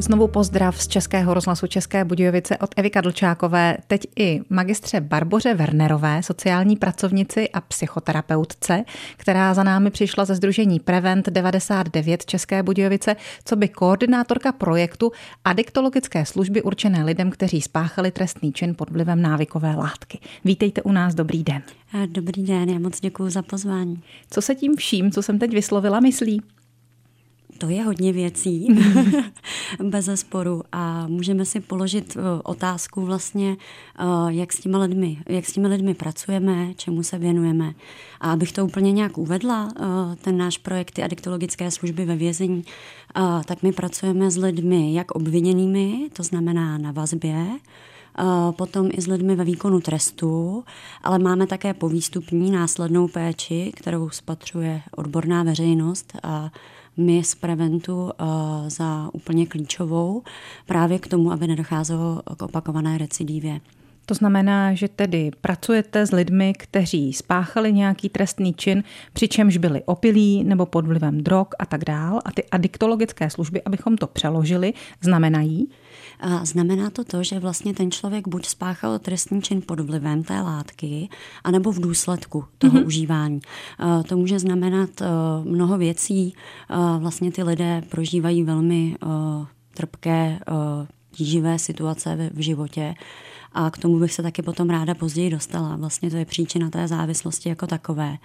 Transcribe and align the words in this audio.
Znovu 0.00 0.28
pozdrav 0.28 0.82
z 0.82 0.88
Českého 0.88 1.34
rozhlasu 1.34 1.66
České 1.66 2.04
Budějovice 2.04 2.58
od 2.58 2.70
Evy 2.76 2.90
Kadlčákové, 2.90 3.76
teď 3.86 4.06
i 4.16 4.40
magistře 4.50 5.00
Barboře 5.00 5.54
Wernerové, 5.54 6.22
sociální 6.22 6.76
pracovnici 6.76 7.48
a 7.50 7.60
psychoterapeutce, 7.60 8.84
která 9.16 9.54
za 9.54 9.62
námi 9.62 9.90
přišla 9.90 10.24
ze 10.24 10.34
Združení 10.34 10.80
Prevent 10.80 11.28
99 11.28 12.24
České 12.24 12.62
Budějovice, 12.62 13.16
co 13.44 13.56
by 13.56 13.68
koordinátorka 13.68 14.52
projektu 14.52 15.12
adiktologické 15.44 16.26
služby 16.26 16.62
určené 16.62 17.04
lidem, 17.04 17.30
kteří 17.30 17.60
spáchali 17.62 18.10
trestný 18.10 18.52
čin 18.52 18.74
pod 18.74 18.90
vlivem 18.90 19.22
návykové 19.22 19.74
látky. 19.74 20.18
Vítejte 20.44 20.82
u 20.82 20.92
nás, 20.92 21.14
dobrý 21.14 21.44
den. 21.44 21.62
Dobrý 22.06 22.42
den, 22.42 22.68
já 22.68 22.78
moc 22.78 23.00
děkuji 23.00 23.30
za 23.30 23.42
pozvání. 23.42 24.02
Co 24.30 24.42
se 24.42 24.54
tím 24.54 24.76
vším, 24.76 25.10
co 25.10 25.22
jsem 25.22 25.38
teď 25.38 25.50
vyslovila, 25.54 26.00
myslí? 26.00 26.42
To 27.60 27.68
je 27.68 27.82
hodně 27.82 28.12
věcí, 28.12 28.68
bez 29.82 30.10
sporu. 30.14 30.62
A 30.72 31.06
můžeme 31.06 31.44
si 31.44 31.60
položit 31.60 32.16
eh, 32.16 32.42
otázku 32.44 33.00
vlastně, 33.00 33.56
eh, 33.98 34.04
jak 34.28 34.52
s 34.52 34.60
těmi 34.60 34.76
lidmi, 34.76 35.18
jak 35.28 35.46
s 35.46 35.52
těmi 35.52 35.68
lidmi 35.68 35.94
pracujeme, 35.94 36.74
čemu 36.76 37.02
se 37.02 37.18
věnujeme. 37.18 37.72
A 38.20 38.32
abych 38.32 38.52
to 38.52 38.64
úplně 38.64 38.92
nějak 38.92 39.18
uvedla, 39.18 39.68
eh, 39.76 40.16
ten 40.16 40.38
náš 40.38 40.58
projekt 40.58 40.90
ty 40.90 41.02
adiktologické 41.02 41.70
služby 41.70 42.04
ve 42.04 42.16
vězení, 42.16 42.64
tak 43.44 43.62
my 43.62 43.72
pracujeme 43.72 44.30
s 44.30 44.36
lidmi 44.36 44.94
jak 44.94 45.10
obviněnými, 45.10 46.08
to 46.12 46.22
znamená 46.22 46.78
na 46.78 46.92
vazbě, 46.92 47.46
potom 48.50 48.88
i 48.92 49.00
s 49.00 49.06
lidmi 49.06 49.36
ve 49.36 49.44
výkonu 49.44 49.80
trestu, 49.80 50.64
ale 51.02 51.18
máme 51.18 51.46
také 51.46 51.74
povýstupní 51.74 52.50
následnou 52.50 53.08
péči, 53.08 53.72
kterou 53.76 54.10
spatřuje 54.10 54.82
odborná 54.96 55.42
veřejnost 55.42 56.12
a 56.22 56.50
my 56.96 57.24
z 57.24 57.34
Preventu 57.34 58.10
za 58.68 59.10
úplně 59.12 59.46
klíčovou 59.46 60.22
právě 60.66 60.98
k 60.98 61.08
tomu, 61.08 61.32
aby 61.32 61.46
nedocházelo 61.46 62.22
k 62.36 62.42
opakované 62.42 62.98
recidívě. 62.98 63.60
To 64.10 64.14
znamená, 64.14 64.74
že 64.74 64.88
tedy 64.88 65.30
pracujete 65.40 66.06
s 66.06 66.10
lidmi, 66.12 66.52
kteří 66.58 67.12
spáchali 67.12 67.72
nějaký 67.72 68.08
trestný 68.08 68.54
čin, 68.54 68.82
přičemž 69.12 69.56
byli 69.56 69.82
opilí 69.86 70.44
nebo 70.44 70.66
pod 70.66 70.86
vlivem 70.86 71.20
drog 71.20 71.46
a 71.58 71.66
tak 71.66 71.84
dál. 71.84 72.20
A 72.24 72.32
ty 72.32 72.44
adiktologické 72.50 73.30
služby, 73.30 73.62
abychom 73.62 73.96
to 73.96 74.06
přeložili, 74.06 74.72
znamenají? 75.00 75.68
A 76.20 76.44
znamená 76.44 76.90
to 76.90 77.04
to, 77.04 77.22
že 77.22 77.38
vlastně 77.38 77.74
ten 77.74 77.90
člověk 77.90 78.28
buď 78.28 78.46
spáchal 78.46 78.98
trestný 78.98 79.42
čin 79.42 79.62
pod 79.66 79.80
vlivem 79.80 80.22
té 80.22 80.40
látky, 80.40 81.08
anebo 81.44 81.72
v 81.72 81.80
důsledku 81.80 82.44
toho 82.58 82.78
mm-hmm. 82.78 82.86
užívání. 82.86 83.40
To 84.08 84.16
může 84.16 84.38
znamenat 84.38 84.90
uh, 85.00 85.06
mnoho 85.46 85.78
věcí. 85.78 86.34
Uh, 86.70 87.02
vlastně 87.02 87.32
ty 87.32 87.42
lidé 87.42 87.82
prožívají 87.88 88.42
velmi 88.42 88.96
uh, 89.02 89.46
trpké, 89.74 90.38
tíživé 91.10 91.58
situace 91.58 92.30
v 92.34 92.40
životě. 92.40 92.94
A 93.52 93.70
k 93.70 93.78
tomu 93.78 93.98
bych 93.98 94.12
se 94.12 94.22
taky 94.22 94.42
potom 94.42 94.70
ráda 94.70 94.94
později 94.94 95.30
dostala. 95.30 95.76
Vlastně 95.76 96.10
to 96.10 96.16
je 96.16 96.24
příčina 96.24 96.70
té 96.70 96.88
závislosti 96.88 97.48
jako 97.48 97.66
takové. 97.66 98.18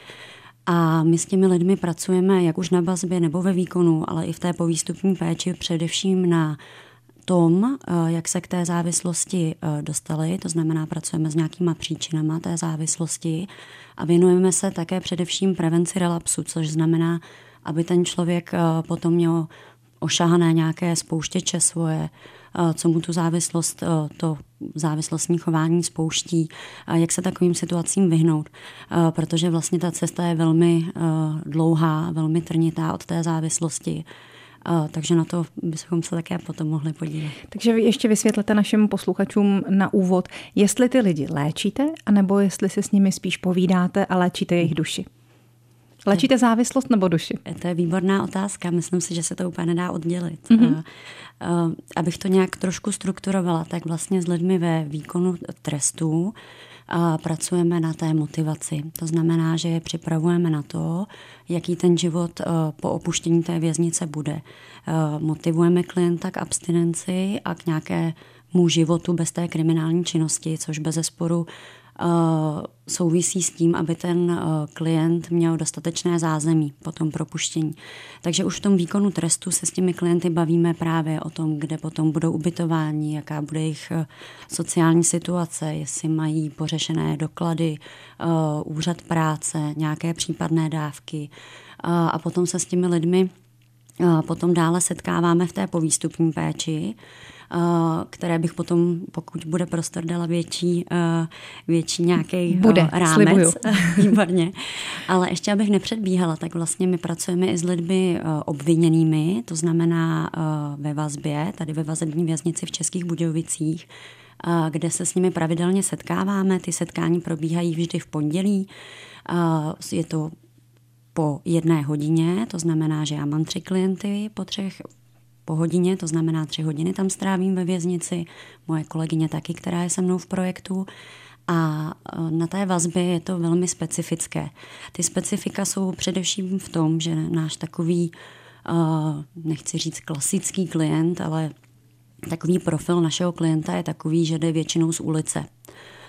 A 0.66 1.04
my 1.04 1.18
s 1.18 1.26
těmi 1.26 1.48
lidmi 1.48 1.76
pracujeme 1.76 2.44
jak 2.44 2.58
už 2.58 2.70
na 2.70 2.82
bazbě 2.82 3.20
nebo 3.20 3.42
ve 3.42 3.54
výkonu, 3.54 4.10
ale 4.10 4.26
i 4.26 4.34
v 4.34 4.40
té 4.40 4.54
povýstupní 4.54 5.16
péči 5.16 5.54
především 5.54 6.30
na 6.30 6.58
tom, 7.26 7.78
eh, 7.88 8.12
jak 8.12 8.28
se 8.28 8.42
k 8.42 8.48
té 8.48 8.66
závislosti 8.66 9.56
eh, 9.62 9.82
dostali, 9.82 10.38
to 10.38 10.50
znamená, 10.50 10.86
pracujeme 10.86 11.32
s 11.32 11.36
nějakýma 11.36 11.74
příčinama 11.74 12.40
té 12.40 12.58
závislosti 12.58 13.48
a 13.98 14.06
věnujeme 14.06 14.52
se 14.52 14.72
také 14.72 15.00
především 15.00 15.56
prevenci 15.56 16.00
relapsu, 16.00 16.44
což 16.44 16.70
znamená, 16.70 17.20
aby 17.64 17.84
ten 17.84 18.06
člověk 18.06 18.54
eh, 18.54 18.60
potom 18.88 19.14
měl 19.14 19.48
ošahané 20.00 20.54
nějaké 20.54 20.96
spouštěče 20.96 21.60
svoje, 21.60 22.10
co 22.74 22.90
mu 22.90 23.02
tu 23.02 23.14
závislost, 23.14 23.84
to 24.18 24.38
závislostní 24.76 25.38
chování 25.38 25.84
spouští, 25.84 26.50
jak 26.94 27.12
se 27.12 27.22
takovým 27.22 27.54
situacím 27.54 28.10
vyhnout, 28.10 28.50
protože 29.10 29.50
vlastně 29.50 29.80
ta 29.80 29.92
cesta 29.92 30.24
je 30.24 30.36
velmi 30.36 30.86
dlouhá, 31.46 32.12
velmi 32.12 32.42
trnitá 32.42 32.94
od 32.94 33.06
té 33.06 33.24
závislosti 33.24 34.04
a, 34.66 34.88
takže 34.88 35.16
na 35.16 35.26
to 35.26 35.46
bychom 35.62 36.04
se 36.04 36.16
také 36.16 36.38
potom 36.38 36.68
mohli 36.68 36.94
podívat. 36.94 37.32
Takže 37.50 37.74
vy 37.74 37.84
ještě 37.84 38.08
vysvětlete 38.08 38.54
našim 38.54 38.88
posluchačům 38.88 39.62
na 39.70 39.94
úvod, 39.94 40.28
jestli 40.56 40.90
ty 40.90 41.00
lidi 41.00 41.28
léčíte, 41.32 41.92
anebo 42.06 42.40
jestli 42.40 42.70
si 42.70 42.84
s 42.84 42.92
nimi 42.92 43.12
spíš 43.12 43.38
povídáte 43.38 44.06
a 44.06 44.18
léčíte 44.18 44.56
jejich 44.56 44.76
duši. 44.76 45.06
Léčíte 46.06 46.38
závislost 46.38 46.90
nebo 46.90 47.08
duši? 47.08 47.34
To 47.62 47.68
je 47.68 47.74
výborná 47.74 48.24
otázka. 48.24 48.72
Myslím 48.72 49.02
si, 49.02 49.16
že 49.16 49.24
se 49.24 49.36
to 49.36 49.50
úplně 49.50 49.66
nedá 49.66 49.92
oddělit. 49.92 50.50
Mm-hmm. 50.50 50.84
Abych 51.96 52.18
to 52.18 52.28
nějak 52.28 52.56
trošku 52.56 52.92
strukturovala, 52.92 53.64
tak 53.64 53.86
vlastně 53.86 54.22
s 54.22 54.28
lidmi 54.28 54.58
ve 54.58 54.84
výkonu 54.84 55.36
trestů 55.62 56.34
a 56.88 57.18
pracujeme 57.18 57.80
na 57.80 57.94
té 57.94 58.14
motivaci. 58.14 58.82
To 59.00 59.08
znamená, 59.08 59.58
že 59.58 59.70
je 59.70 59.80
připravujeme 59.80 60.50
na 60.50 60.62
to, 60.62 61.06
jaký 61.50 61.76
ten 61.76 61.98
život 61.98 62.42
po 62.82 62.90
opuštění 62.90 63.44
té 63.44 63.60
věznice 63.60 64.08
bude. 64.08 64.42
Motivujeme 65.20 65.84
klienta 65.84 66.32
k 66.32 66.38
abstinenci 66.38 67.40
a 67.46 67.56
k 67.56 67.66
nějakému 67.66 68.68
životu 68.68 69.14
bez 69.14 69.32
té 69.32 69.48
kriminální 69.48 70.06
činnosti, 70.06 70.58
což 70.58 70.80
bez 70.80 70.96
zesporu 70.96 71.48
souvisí 72.88 73.44
s 73.44 73.52
tím, 73.52 73.76
aby 73.76 73.96
ten 73.96 74.32
eh, 74.32 74.68
klient 74.74 75.32
měl 75.32 75.58
dostatečné 75.58 76.20
zázemí 76.20 76.74
po 76.84 76.92
tom 76.92 77.12
propuštění. 77.12 77.76
Takže 78.22 78.46
už 78.46 78.58
v 78.58 78.62
tom 78.62 78.78
výkonu 78.78 79.12
trestu 79.12 79.52
se 79.52 79.66
s 79.66 79.72
těmi 79.72 79.94
klienty 79.94 80.30
bavíme 80.30 80.74
právě 80.74 81.22
o 81.22 81.30
tom, 81.30 81.60
kde 81.60 81.78
potom 81.78 82.12
budou 82.12 82.32
ubytování, 82.32 83.14
jaká 83.14 83.42
bude 83.42 83.60
jejich 83.60 83.92
eh, 83.92 84.06
sociální 84.52 85.04
situace, 85.04 85.74
jestli 85.74 86.10
mají 86.10 86.50
pořešené 86.50 87.18
doklady, 87.18 87.78
úřad 88.66 89.02
práce, 89.02 89.74
nějaké 89.78 90.14
případné 90.14 90.70
dávky. 90.70 91.30
A 91.84 92.20
potom 92.20 92.48
se 92.48 92.60
s 92.60 92.66
těmi 92.66 92.88
lidmi 92.88 93.30
potom 94.28 94.54
dále 94.54 94.82
setkáváme 94.82 95.48
v 95.48 95.54
té 95.54 95.68
povýstupní 95.68 96.32
péči, 96.32 96.96
které 98.10 98.40
bych 98.40 98.54
potom, 98.54 99.00
pokud 99.12 99.46
bude 99.46 99.66
prostor, 99.66 100.06
dala 100.06 100.26
větší, 100.26 100.86
větší 101.68 102.04
nějaký 102.04 102.54
bude, 102.54 102.90
rámec. 102.92 103.58
Výborně. 103.98 104.52
Ale 105.08 105.30
ještě 105.30 105.52
abych 105.52 105.70
nepředbíhala, 105.70 106.36
tak 106.36 106.56
vlastně 106.56 106.88
my 106.88 106.98
pracujeme 106.98 107.48
i 107.48 107.58
s 107.58 107.64
lidmi 107.64 108.22
obviněnými, 108.46 109.44
to 109.46 109.56
znamená 109.56 110.30
ve 110.78 110.94
vazbě, 110.94 111.54
tady 111.58 111.74
ve 111.74 111.84
vazební 111.84 112.26
věznici 112.26 112.66
v 112.66 112.72
Českých 112.72 113.06
Budějovicích, 113.06 113.88
kde 114.70 114.92
se 114.92 115.06
s 115.06 115.16
nimi 115.16 115.32
pravidelně 115.32 115.84
setkáváme. 115.84 116.60
Ty 116.60 116.72
setkání 116.72 117.22
probíhají 117.22 117.76
vždy 117.76 118.00
v 118.00 118.08
pondělí. 118.08 118.68
Je 119.92 120.04
to 120.04 120.32
po 121.14 121.42
jedné 121.46 121.82
hodině, 121.82 122.46
to 122.50 122.60
znamená, 122.60 123.06
že 123.06 123.16
já 123.16 123.26
mám 123.26 123.46
tři 123.46 123.62
klienty 123.62 124.30
po 124.34 124.46
třech 124.46 124.82
po 125.46 125.56
hodině, 125.56 125.98
to 125.98 126.08
znamená 126.08 126.46
tři 126.46 126.62
hodiny 126.62 126.94
tam 126.94 127.10
strávím 127.10 127.56
ve 127.56 127.66
věznici, 127.66 128.26
moje 128.68 128.84
kolegyně 128.84 129.30
taky, 129.30 129.54
která 129.54 129.84
je 129.84 129.90
se 129.90 130.02
mnou 130.02 130.18
v 130.18 130.26
projektu. 130.26 130.86
A 131.48 131.92
e, 132.14 132.32
na 132.32 132.48
té 132.48 132.66
vazbě 132.66 133.04
je 133.04 133.20
to 133.20 133.40
velmi 133.40 133.68
specifické. 133.68 134.50
Ty 134.92 135.04
specifika 135.04 135.66
jsou 135.66 135.92
především 135.92 136.60
v 136.60 136.70
tom, 136.70 137.00
že 137.00 137.16
náš 137.16 137.56
takový, 137.56 138.12
e, 138.12 138.72
nechci 139.36 139.78
říct 139.78 140.00
klasický 140.00 140.68
klient, 140.68 141.22
ale 141.22 141.52
takový 142.30 142.60
profil 142.60 143.02
našeho 143.02 143.32
klienta 143.32 143.76
je 143.76 143.84
takový, 143.84 144.26
že 144.26 144.40
jde 144.40 144.52
většinou 144.52 144.92
z 144.92 145.00
ulice. 145.00 145.46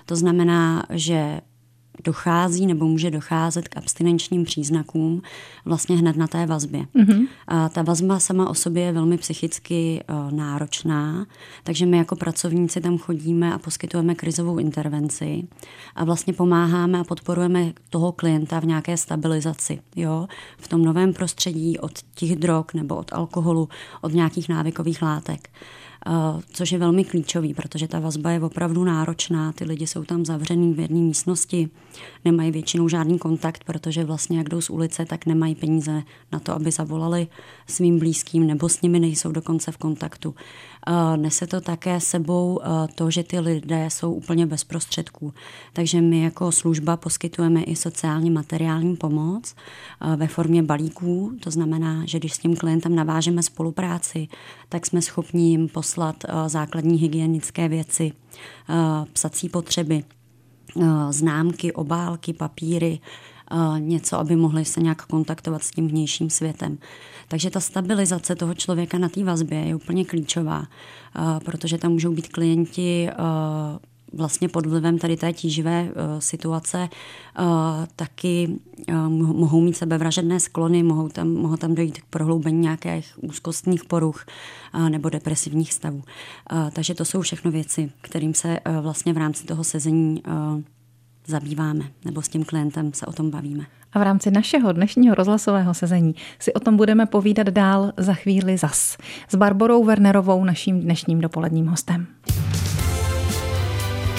To 0.06 0.16
znamená, 0.16 0.86
že 0.91 1.41
dochází 2.05 2.67
nebo 2.67 2.87
může 2.87 3.11
docházet 3.11 3.69
k 3.69 3.77
abstinenčním 3.77 4.45
příznakům 4.45 5.23
vlastně 5.65 5.97
hned 5.97 6.17
na 6.17 6.27
té 6.27 6.47
vazbě. 6.47 6.87
Mm-hmm. 6.95 7.27
A 7.49 7.69
ta 7.69 7.83
vazba 7.83 8.21
sama 8.21 8.51
o 8.51 8.55
sobě 8.55 8.83
je 8.83 8.93
velmi 8.93 9.19
psychicky 9.19 10.04
uh, 10.09 10.33
náročná, 10.33 11.27
takže 11.65 11.87
my 11.87 11.97
jako 11.97 12.16
pracovníci 12.16 12.81
tam 12.81 12.98
chodíme 12.98 13.54
a 13.54 13.59
poskytujeme 13.59 14.15
krizovou 14.15 14.59
intervenci 14.59 15.48
a 15.95 16.04
vlastně 16.04 16.33
pomáháme 16.33 16.98
a 16.98 17.04
podporujeme 17.04 17.72
toho 17.91 18.13
klienta 18.13 18.60
v 18.60 18.65
nějaké 18.65 18.97
stabilizaci, 18.97 19.81
jo, 19.97 20.27
v 20.59 20.69
tom 20.69 20.84
novém 20.84 21.13
prostředí 21.13 21.78
od 21.78 21.92
těch 22.15 22.37
drog 22.37 22.65
nebo 22.75 22.97
od 22.97 23.13
alkoholu, 23.13 23.69
od 24.01 24.13
nějakých 24.13 24.49
návykových 24.49 25.03
látek. 25.03 25.49
Což 26.53 26.72
je 26.72 26.78
velmi 26.78 27.04
klíčový, 27.04 27.54
protože 27.54 27.88
ta 27.88 28.00
vazba 28.00 28.30
je 28.30 28.41
opravdu 28.41 28.84
náročná, 28.84 29.53
ty 29.53 29.64
lidi 29.64 29.86
jsou 29.86 30.04
tam 30.04 30.24
zavřený 30.24 30.74
v 30.74 30.80
jedné 30.80 31.00
místnosti, 31.00 31.68
nemají 32.24 32.50
většinou 32.50 32.88
žádný 32.88 33.18
kontakt, 33.18 33.64
protože 33.64 34.04
vlastně 34.04 34.38
jak 34.38 34.48
jdou 34.48 34.60
z 34.60 34.70
ulice, 34.70 35.04
tak 35.04 35.26
nemají 35.26 35.54
peníze 35.54 36.03
na 36.32 36.38
to, 36.38 36.53
aby 36.53 36.70
zavolali 36.70 37.26
svým 37.66 37.98
blízkým 37.98 38.47
nebo 38.47 38.68
s 38.68 38.82
nimi 38.82 39.00
nejsou 39.00 39.32
dokonce 39.32 39.72
v 39.72 39.76
kontaktu. 39.76 40.34
Nese 41.16 41.47
to 41.47 41.60
také 41.60 42.00
sebou 42.00 42.60
to, 42.94 43.10
že 43.10 43.22
ty 43.22 43.41
lidé 43.41 43.88
jsou 43.91 44.12
úplně 44.12 44.47
bez 44.47 44.64
prostředků. 44.64 45.34
Takže 45.72 46.00
my 46.00 46.22
jako 46.22 46.53
služba 46.53 46.97
poskytujeme 46.97 47.62
i 47.62 47.76
sociální 47.76 48.30
materiální 48.30 48.97
pomoc 48.97 49.54
ve 50.16 50.26
formě 50.26 50.62
balíků. 50.62 51.32
To 51.41 51.50
znamená, 51.50 52.03
že 52.04 52.18
když 52.18 52.34
s 52.34 52.38
tím 52.38 52.56
klientem 52.56 52.94
navážeme 52.94 53.42
spolupráci, 53.42 54.28
tak 54.68 54.86
jsme 54.86 55.03
schopni 55.03 55.50
jim 55.50 55.68
poslat 55.68 55.96
základní 56.47 56.98
hygienické 56.98 57.69
věci, 57.69 58.13
psací 59.13 59.48
potřeby, 59.48 60.04
známky, 61.10 61.72
obálky, 61.72 62.33
papíry, 62.33 63.01
něco, 63.78 64.19
aby 64.19 64.37
mohli 64.37 64.65
se 64.65 64.81
nějak 64.81 65.07
kontaktovat 65.07 65.63
s 65.63 65.71
tím 65.71 65.89
vnějším 65.89 66.31
světem. 66.31 66.78
Takže 67.28 67.51
ta 67.51 67.60
stabilizace 67.60 68.37
toho 68.37 68.54
člověka 68.54 68.98
na 68.98 69.09
té 69.09 69.25
vazbě 69.25 69.59
je 69.59 69.75
úplně 69.75 70.04
klíčová, 70.04 70.66
protože 71.45 71.78
tam 71.78 71.93
můžou 71.93 72.13
být 72.13 72.28
klienti 72.28 73.09
vlastně 74.12 74.48
pod 74.48 74.66
vlivem 74.66 74.98
tady 74.98 75.16
té 75.16 75.32
tíživé 75.32 75.82
uh, 75.82 75.91
situace 76.18 76.88
uh, 77.38 77.47
taky 77.97 78.48
uh, 78.88 79.08
mohou 79.08 79.60
mít 79.60 79.76
sebevražedné 79.76 80.41
sklony, 80.41 80.82
mohou 80.82 81.08
tam, 81.08 81.28
mohou 81.28 81.56
tam 81.56 81.74
dojít 81.74 81.98
k 81.98 82.04
prohloubení 82.04 82.58
nějakých 82.58 83.18
úzkostních 83.22 83.84
poruch 83.84 84.26
nebo 84.88 85.08
depresivních 85.08 85.72
stavů. 85.72 86.03
Takže 86.72 86.94
to 86.94 87.04
jsou 87.04 87.20
všechno 87.20 87.50
věci, 87.50 87.91
kterým 88.00 88.34
se 88.34 88.58
vlastně 88.80 89.12
v 89.12 89.16
rámci 89.16 89.44
toho 89.44 89.64
sezení 89.64 90.22
zabýváme, 91.26 91.84
nebo 92.04 92.22
s 92.22 92.28
tím 92.28 92.44
klientem 92.44 92.92
se 92.92 93.06
o 93.06 93.12
tom 93.12 93.30
bavíme. 93.30 93.66
A 93.92 93.98
v 93.98 94.03
rámci 94.03 94.30
našeho 94.30 94.72
dnešního 94.72 95.14
rozhlasového 95.14 95.74
sezení 95.74 96.14
si 96.38 96.53
o 96.53 96.60
tom 96.60 96.76
budeme 96.76 97.06
povídat 97.06 97.47
dál 97.47 97.92
za 97.97 98.14
chvíli 98.14 98.56
zas 98.58 98.97
s 99.28 99.34
Barborou 99.34 99.84
Wernerovou, 99.84 100.44
naším 100.44 100.80
dnešním 100.80 101.20
dopoledním 101.20 101.66
hostem. 101.66 102.06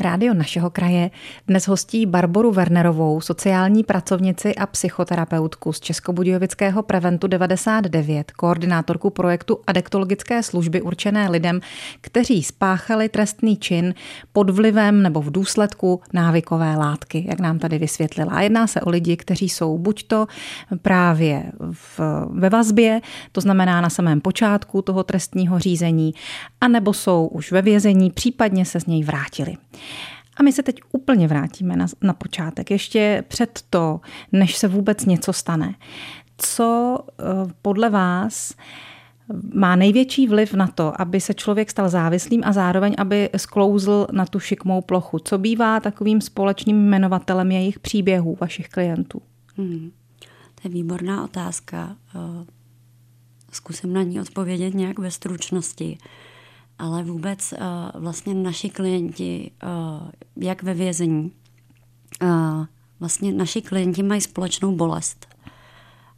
Rádio 0.00 0.34
našeho 0.34 0.70
kraje 0.70 1.10
dnes 1.46 1.68
hostí 1.68 2.06
Barboru 2.06 2.52
Wernerovou, 2.52 3.20
sociální 3.20 3.84
pracovnici 3.84 4.54
a 4.54 4.66
psychoterapeutku 4.66 5.72
z 5.72 5.80
Českobudějovického 5.80 6.82
Preventu 6.82 7.26
99, 7.26 8.30
koordinátorku 8.30 9.10
projektu 9.10 9.58
adektologické 9.66 10.42
služby 10.42 10.82
určené 10.82 11.30
lidem, 11.30 11.60
kteří 12.00 12.42
spáchali 12.42 13.08
trestný 13.08 13.56
čin 13.56 13.94
pod 14.32 14.50
vlivem 14.50 15.02
nebo 15.02 15.22
v 15.22 15.30
důsledku 15.30 16.00
návykové 16.12 16.76
látky, 16.76 17.24
jak 17.28 17.40
nám 17.40 17.58
tady 17.58 17.78
vysvětlila. 17.78 18.32
A 18.32 18.40
jedná 18.40 18.66
se 18.66 18.80
o 18.80 18.90
lidi, 18.90 19.16
kteří 19.16 19.48
jsou 19.48 19.78
buď 19.78 20.06
to 20.06 20.26
právě 20.82 21.52
v, 21.72 22.00
ve 22.30 22.50
vazbě, 22.50 23.00
to 23.32 23.40
znamená 23.40 23.80
na 23.80 23.90
samém 23.90 24.20
počátku 24.20 24.82
toho 24.82 25.02
trestního 25.02 25.58
řízení, 25.58 26.14
anebo 26.60 26.92
jsou 26.92 27.26
už 27.26 27.52
ve 27.52 27.62
vězení, 27.62 28.10
případně 28.10 28.64
se 28.64 28.80
z 28.80 28.86
něj 28.86 29.04
vrátili. 29.04 29.56
A 30.38 30.42
my 30.42 30.52
se 30.52 30.62
teď 30.62 30.80
úplně 30.92 31.28
vrátíme 31.28 31.76
na, 31.76 31.86
na 32.02 32.12
počátek, 32.12 32.70
ještě 32.70 33.24
před 33.28 33.60
to, 33.70 34.00
než 34.32 34.56
se 34.56 34.68
vůbec 34.68 35.04
něco 35.04 35.32
stane. 35.32 35.74
Co 36.36 36.98
eh, 36.98 37.24
podle 37.62 37.90
vás 37.90 38.54
má 39.54 39.76
největší 39.76 40.26
vliv 40.26 40.54
na 40.54 40.66
to, 40.66 41.00
aby 41.00 41.20
se 41.20 41.34
člověk 41.34 41.70
stal 41.70 41.88
závislým 41.88 42.42
a 42.44 42.52
zároveň, 42.52 42.94
aby 42.98 43.30
sklouzl 43.36 44.06
na 44.12 44.26
tu 44.26 44.40
šikmou 44.40 44.80
plochu? 44.80 45.18
Co 45.18 45.38
bývá 45.38 45.80
takovým 45.80 46.20
společným 46.20 46.76
jmenovatelem 46.76 47.52
jejich 47.52 47.78
příběhů, 47.78 48.36
vašich 48.40 48.68
klientů? 48.68 49.22
Hmm. 49.56 49.90
To 50.54 50.68
je 50.68 50.70
výborná 50.70 51.24
otázka. 51.24 51.96
Eh, 52.14 52.46
zkusím 53.52 53.92
na 53.92 54.02
ní 54.02 54.20
odpovědět 54.20 54.74
nějak 54.74 54.98
ve 54.98 55.10
stručnosti 55.10 55.98
ale 56.78 57.02
vůbec 57.02 57.52
uh, 57.52 58.02
vlastně 58.02 58.34
naši 58.34 58.68
klienti, 58.68 59.50
uh, 59.62 60.08
jak 60.36 60.62
ve 60.62 60.74
vězení, 60.74 61.32
uh, 62.22 62.64
vlastně 63.00 63.32
naši 63.32 63.62
klienti 63.62 64.02
mají 64.02 64.20
společnou 64.20 64.76
bolest. 64.76 65.26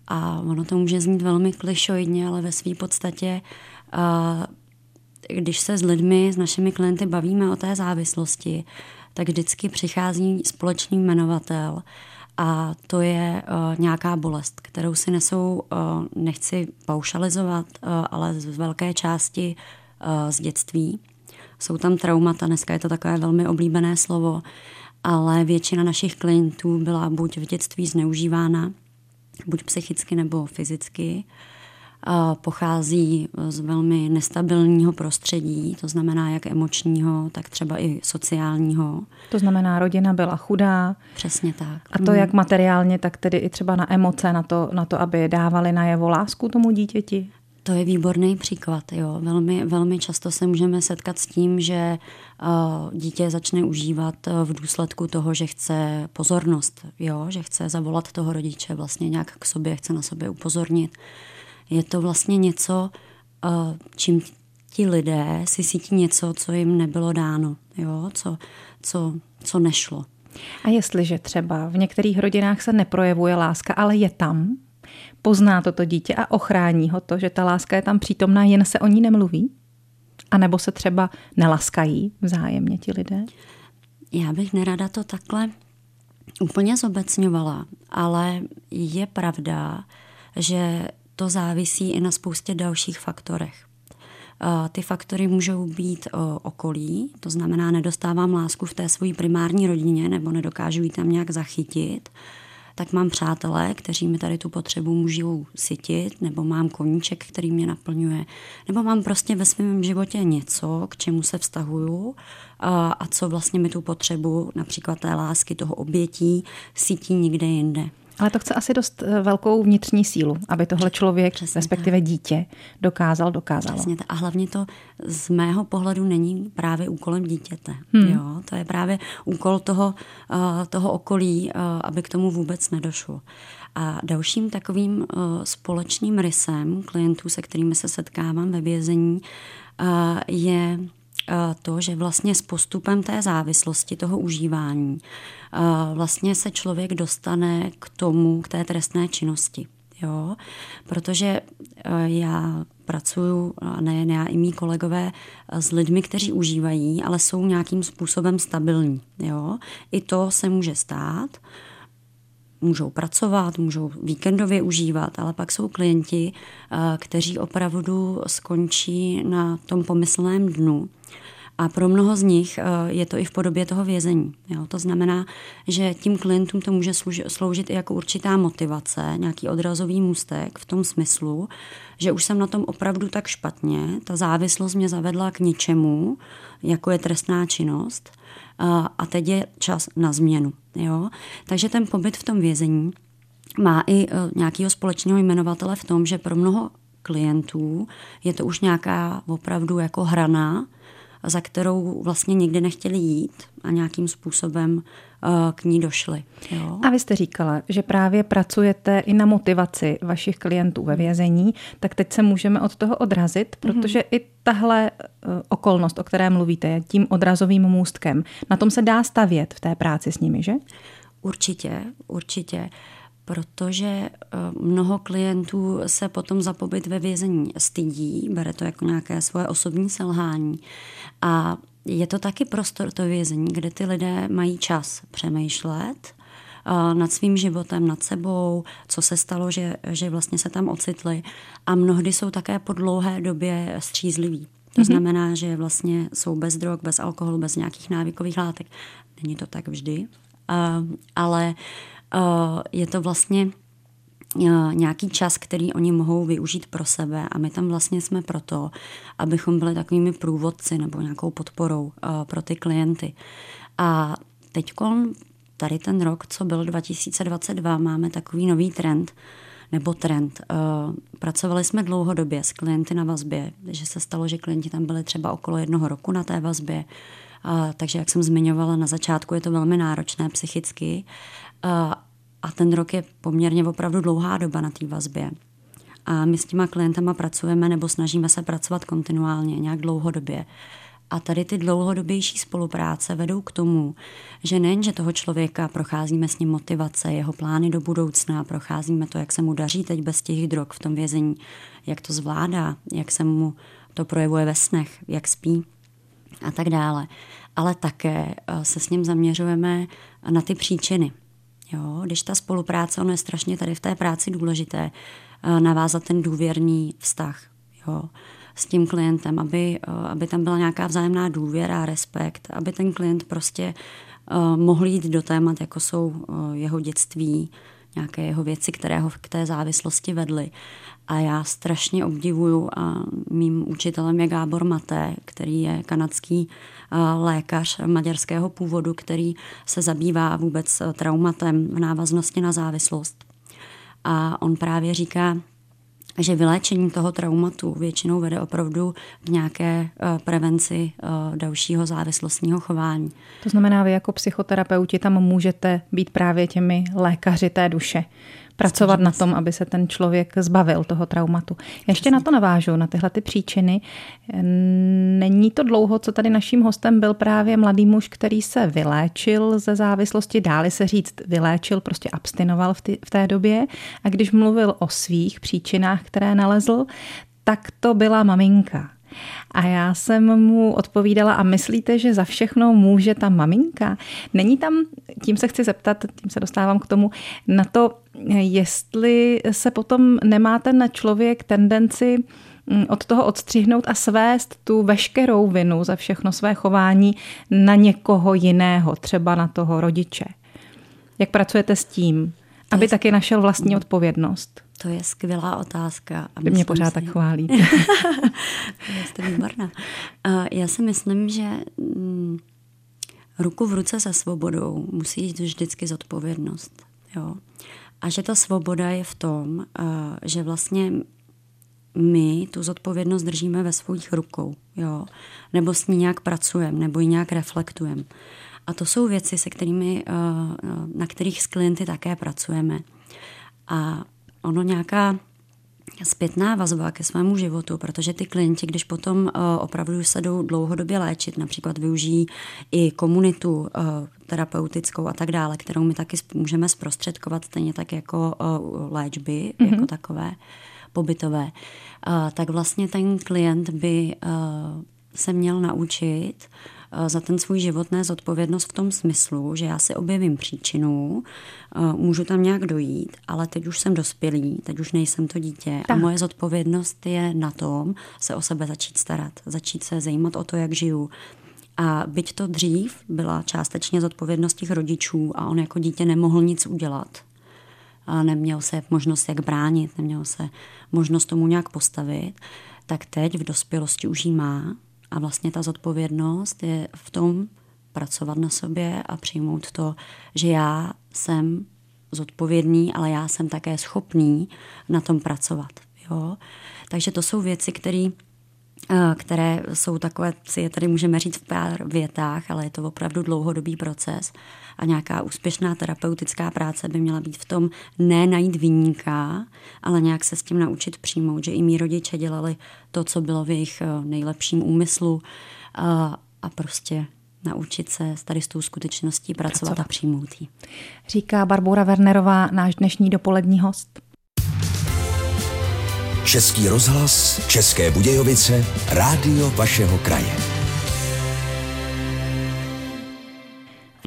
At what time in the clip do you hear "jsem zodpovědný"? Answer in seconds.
491.15-492.95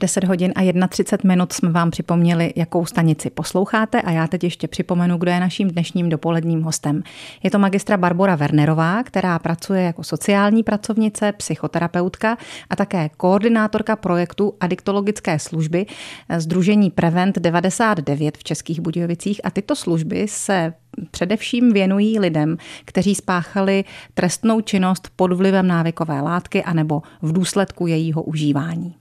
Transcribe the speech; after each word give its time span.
10 0.02 0.24
hodin 0.24 0.54
a 0.56 0.88
31 0.88 1.34
minut 1.34 1.54
jsme 1.54 1.72
vám 1.72 1.92
připomněli, 1.92 2.54
jakou 2.56 2.86
stanici 2.86 3.30
posloucháte 3.30 4.02
a 4.02 4.12
já 4.12 4.28
teď 4.28 4.44
ještě 4.44 4.68
připomenu, 4.68 5.18
kdo 5.18 5.32
je 5.32 5.40
naším 5.40 5.68
dnešním 5.68 6.10
dopoledním 6.10 6.62
hostem. 6.62 7.04
Je 7.44 7.52
to 7.52 7.60
magistra 7.60 7.98
Barbora 7.98 8.36
Wernerová, 8.36 9.04
která 9.04 9.40
pracuje 9.40 9.84
jako 9.84 10.04
sociální 10.04 10.64
pracovnice, 10.64 11.32
psychoterapeutka 11.32 12.38
a 12.70 12.76
také 12.76 13.10
koordinátorka 13.18 13.96
projektu 13.96 14.54
adiktologické 14.60 15.40
služby 15.40 15.86
Združení 16.38 16.92
Prevent 16.92 17.40
99 17.40 18.38
v 18.38 18.44
Českých 18.44 18.80
Budějovicích 18.80 19.42
a 19.44 19.52
tyto 19.52 19.76
služby 19.76 20.26
se 20.30 20.74
především 21.12 21.74
věnují 21.74 22.20
lidem, 22.20 22.58
kteří 22.86 23.16
spáchali 23.16 23.84
trestnou 24.14 24.62
činnost 24.62 25.10
pod 25.16 25.34
vlivem 25.34 25.68
návykové 25.68 26.22
látky 26.22 26.64
anebo 26.64 27.02
v 27.22 27.34
důsledku 27.34 27.88
jejího 27.88 28.24
užívání. 28.24 28.96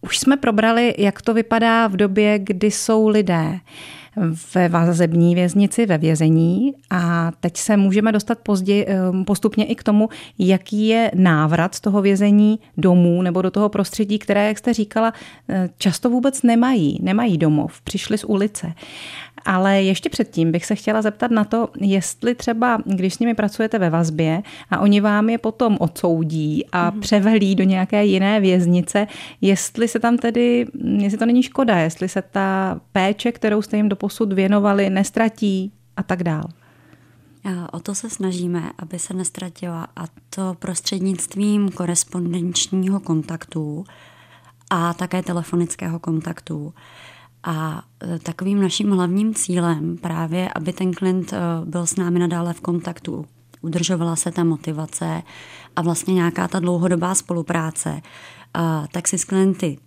Už 0.00 0.18
jsme 0.18 0.36
probrali, 0.36 0.94
jak 0.98 1.22
to 1.22 1.34
vypadá 1.34 1.86
v 1.86 1.96
době, 1.96 2.38
kdy 2.38 2.70
jsou 2.70 3.08
lidé 3.08 3.60
ve 4.54 4.68
vazební 4.68 5.34
věznici, 5.34 5.86
ve 5.86 5.98
vězení 5.98 6.74
a 6.90 7.32
teď 7.40 7.56
se 7.56 7.76
můžeme 7.76 8.12
dostat 8.12 8.38
později, 8.38 8.86
eh, 8.88 9.24
postupně 9.26 9.64
i 9.64 9.74
k 9.74 9.82
tomu, 9.82 10.08
jaký 10.38 10.86
je 10.86 11.10
návrat 11.14 11.74
z 11.74 11.80
toho 11.80 12.02
vězení 12.02 12.58
domů 12.76 13.22
nebo 13.22 13.42
do 13.42 13.50
toho 13.50 13.68
prostředí, 13.68 14.18
které, 14.18 14.48
jak 14.48 14.58
jste 14.58 14.72
říkala, 14.72 15.12
eh, 15.48 15.68
často 15.78 16.10
vůbec 16.10 16.42
nemají, 16.42 16.98
nemají 17.02 17.38
domov, 17.38 17.80
přišli 17.80 18.18
z 18.18 18.24
ulice. 18.24 18.72
Ale 19.44 19.82
ještě 19.82 20.08
předtím 20.08 20.52
bych 20.52 20.66
se 20.66 20.74
chtěla 20.74 21.02
zeptat 21.02 21.30
na 21.30 21.44
to, 21.44 21.68
jestli 21.80 22.34
třeba, 22.34 22.78
když 22.84 23.14
s 23.14 23.18
nimi 23.18 23.34
pracujete 23.34 23.78
ve 23.78 23.90
vazbě 23.90 24.42
a 24.70 24.80
oni 24.80 25.00
vám 25.00 25.30
je 25.30 25.38
potom 25.38 25.76
odsoudí 25.80 26.64
a 26.72 26.90
mm-hmm. 26.90 27.00
převelí 27.00 27.54
do 27.54 27.64
nějaké 27.64 28.04
jiné 28.04 28.40
věznice, 28.40 29.06
jestli 29.40 29.88
se 29.88 29.98
tam 29.98 30.18
tedy, 30.18 30.66
jestli 30.96 31.18
to 31.18 31.26
není 31.26 31.42
škoda, 31.42 31.78
jestli 31.78 32.08
se 32.08 32.22
ta 32.22 32.80
péče, 32.92 33.32
kterou 33.32 33.62
jste 33.62 33.76
jim 33.76 33.88
doposud 33.88 34.32
věnovali, 34.32 34.90
nestratí 34.90 35.72
a 35.96 36.02
tak 36.02 36.22
dál. 36.22 36.44
O 37.72 37.80
to 37.80 37.94
se 37.94 38.10
snažíme, 38.10 38.70
aby 38.78 38.98
se 38.98 39.14
nestratila 39.14 39.86
a 39.96 40.04
to 40.30 40.56
prostřednictvím 40.58 41.70
korespondenčního 41.70 43.00
kontaktu 43.00 43.84
a 44.70 44.94
také 44.94 45.22
telefonického 45.22 45.98
kontaktu. 45.98 46.74
A 47.44 47.82
e, 48.14 48.18
takovým 48.18 48.62
naším 48.62 48.90
hlavním 48.90 49.34
cílem 49.34 49.96
právě, 49.96 50.50
aby 50.54 50.72
ten 50.72 50.92
klient 50.92 51.32
e, 51.32 51.36
byl 51.64 51.86
s 51.86 51.96
námi 51.96 52.18
nadále 52.18 52.52
v 52.52 52.60
kontaktu, 52.60 53.26
udržovala 53.62 54.16
se 54.16 54.32
ta 54.32 54.44
motivace 54.44 55.22
a 55.76 55.82
vlastně 55.82 56.14
nějaká 56.14 56.48
ta 56.48 56.60
dlouhodobá 56.60 57.14
spolupráce, 57.14 58.00
tak 58.92 59.08
si 59.08 59.18
s 59.18 59.24
klienty 59.24 59.78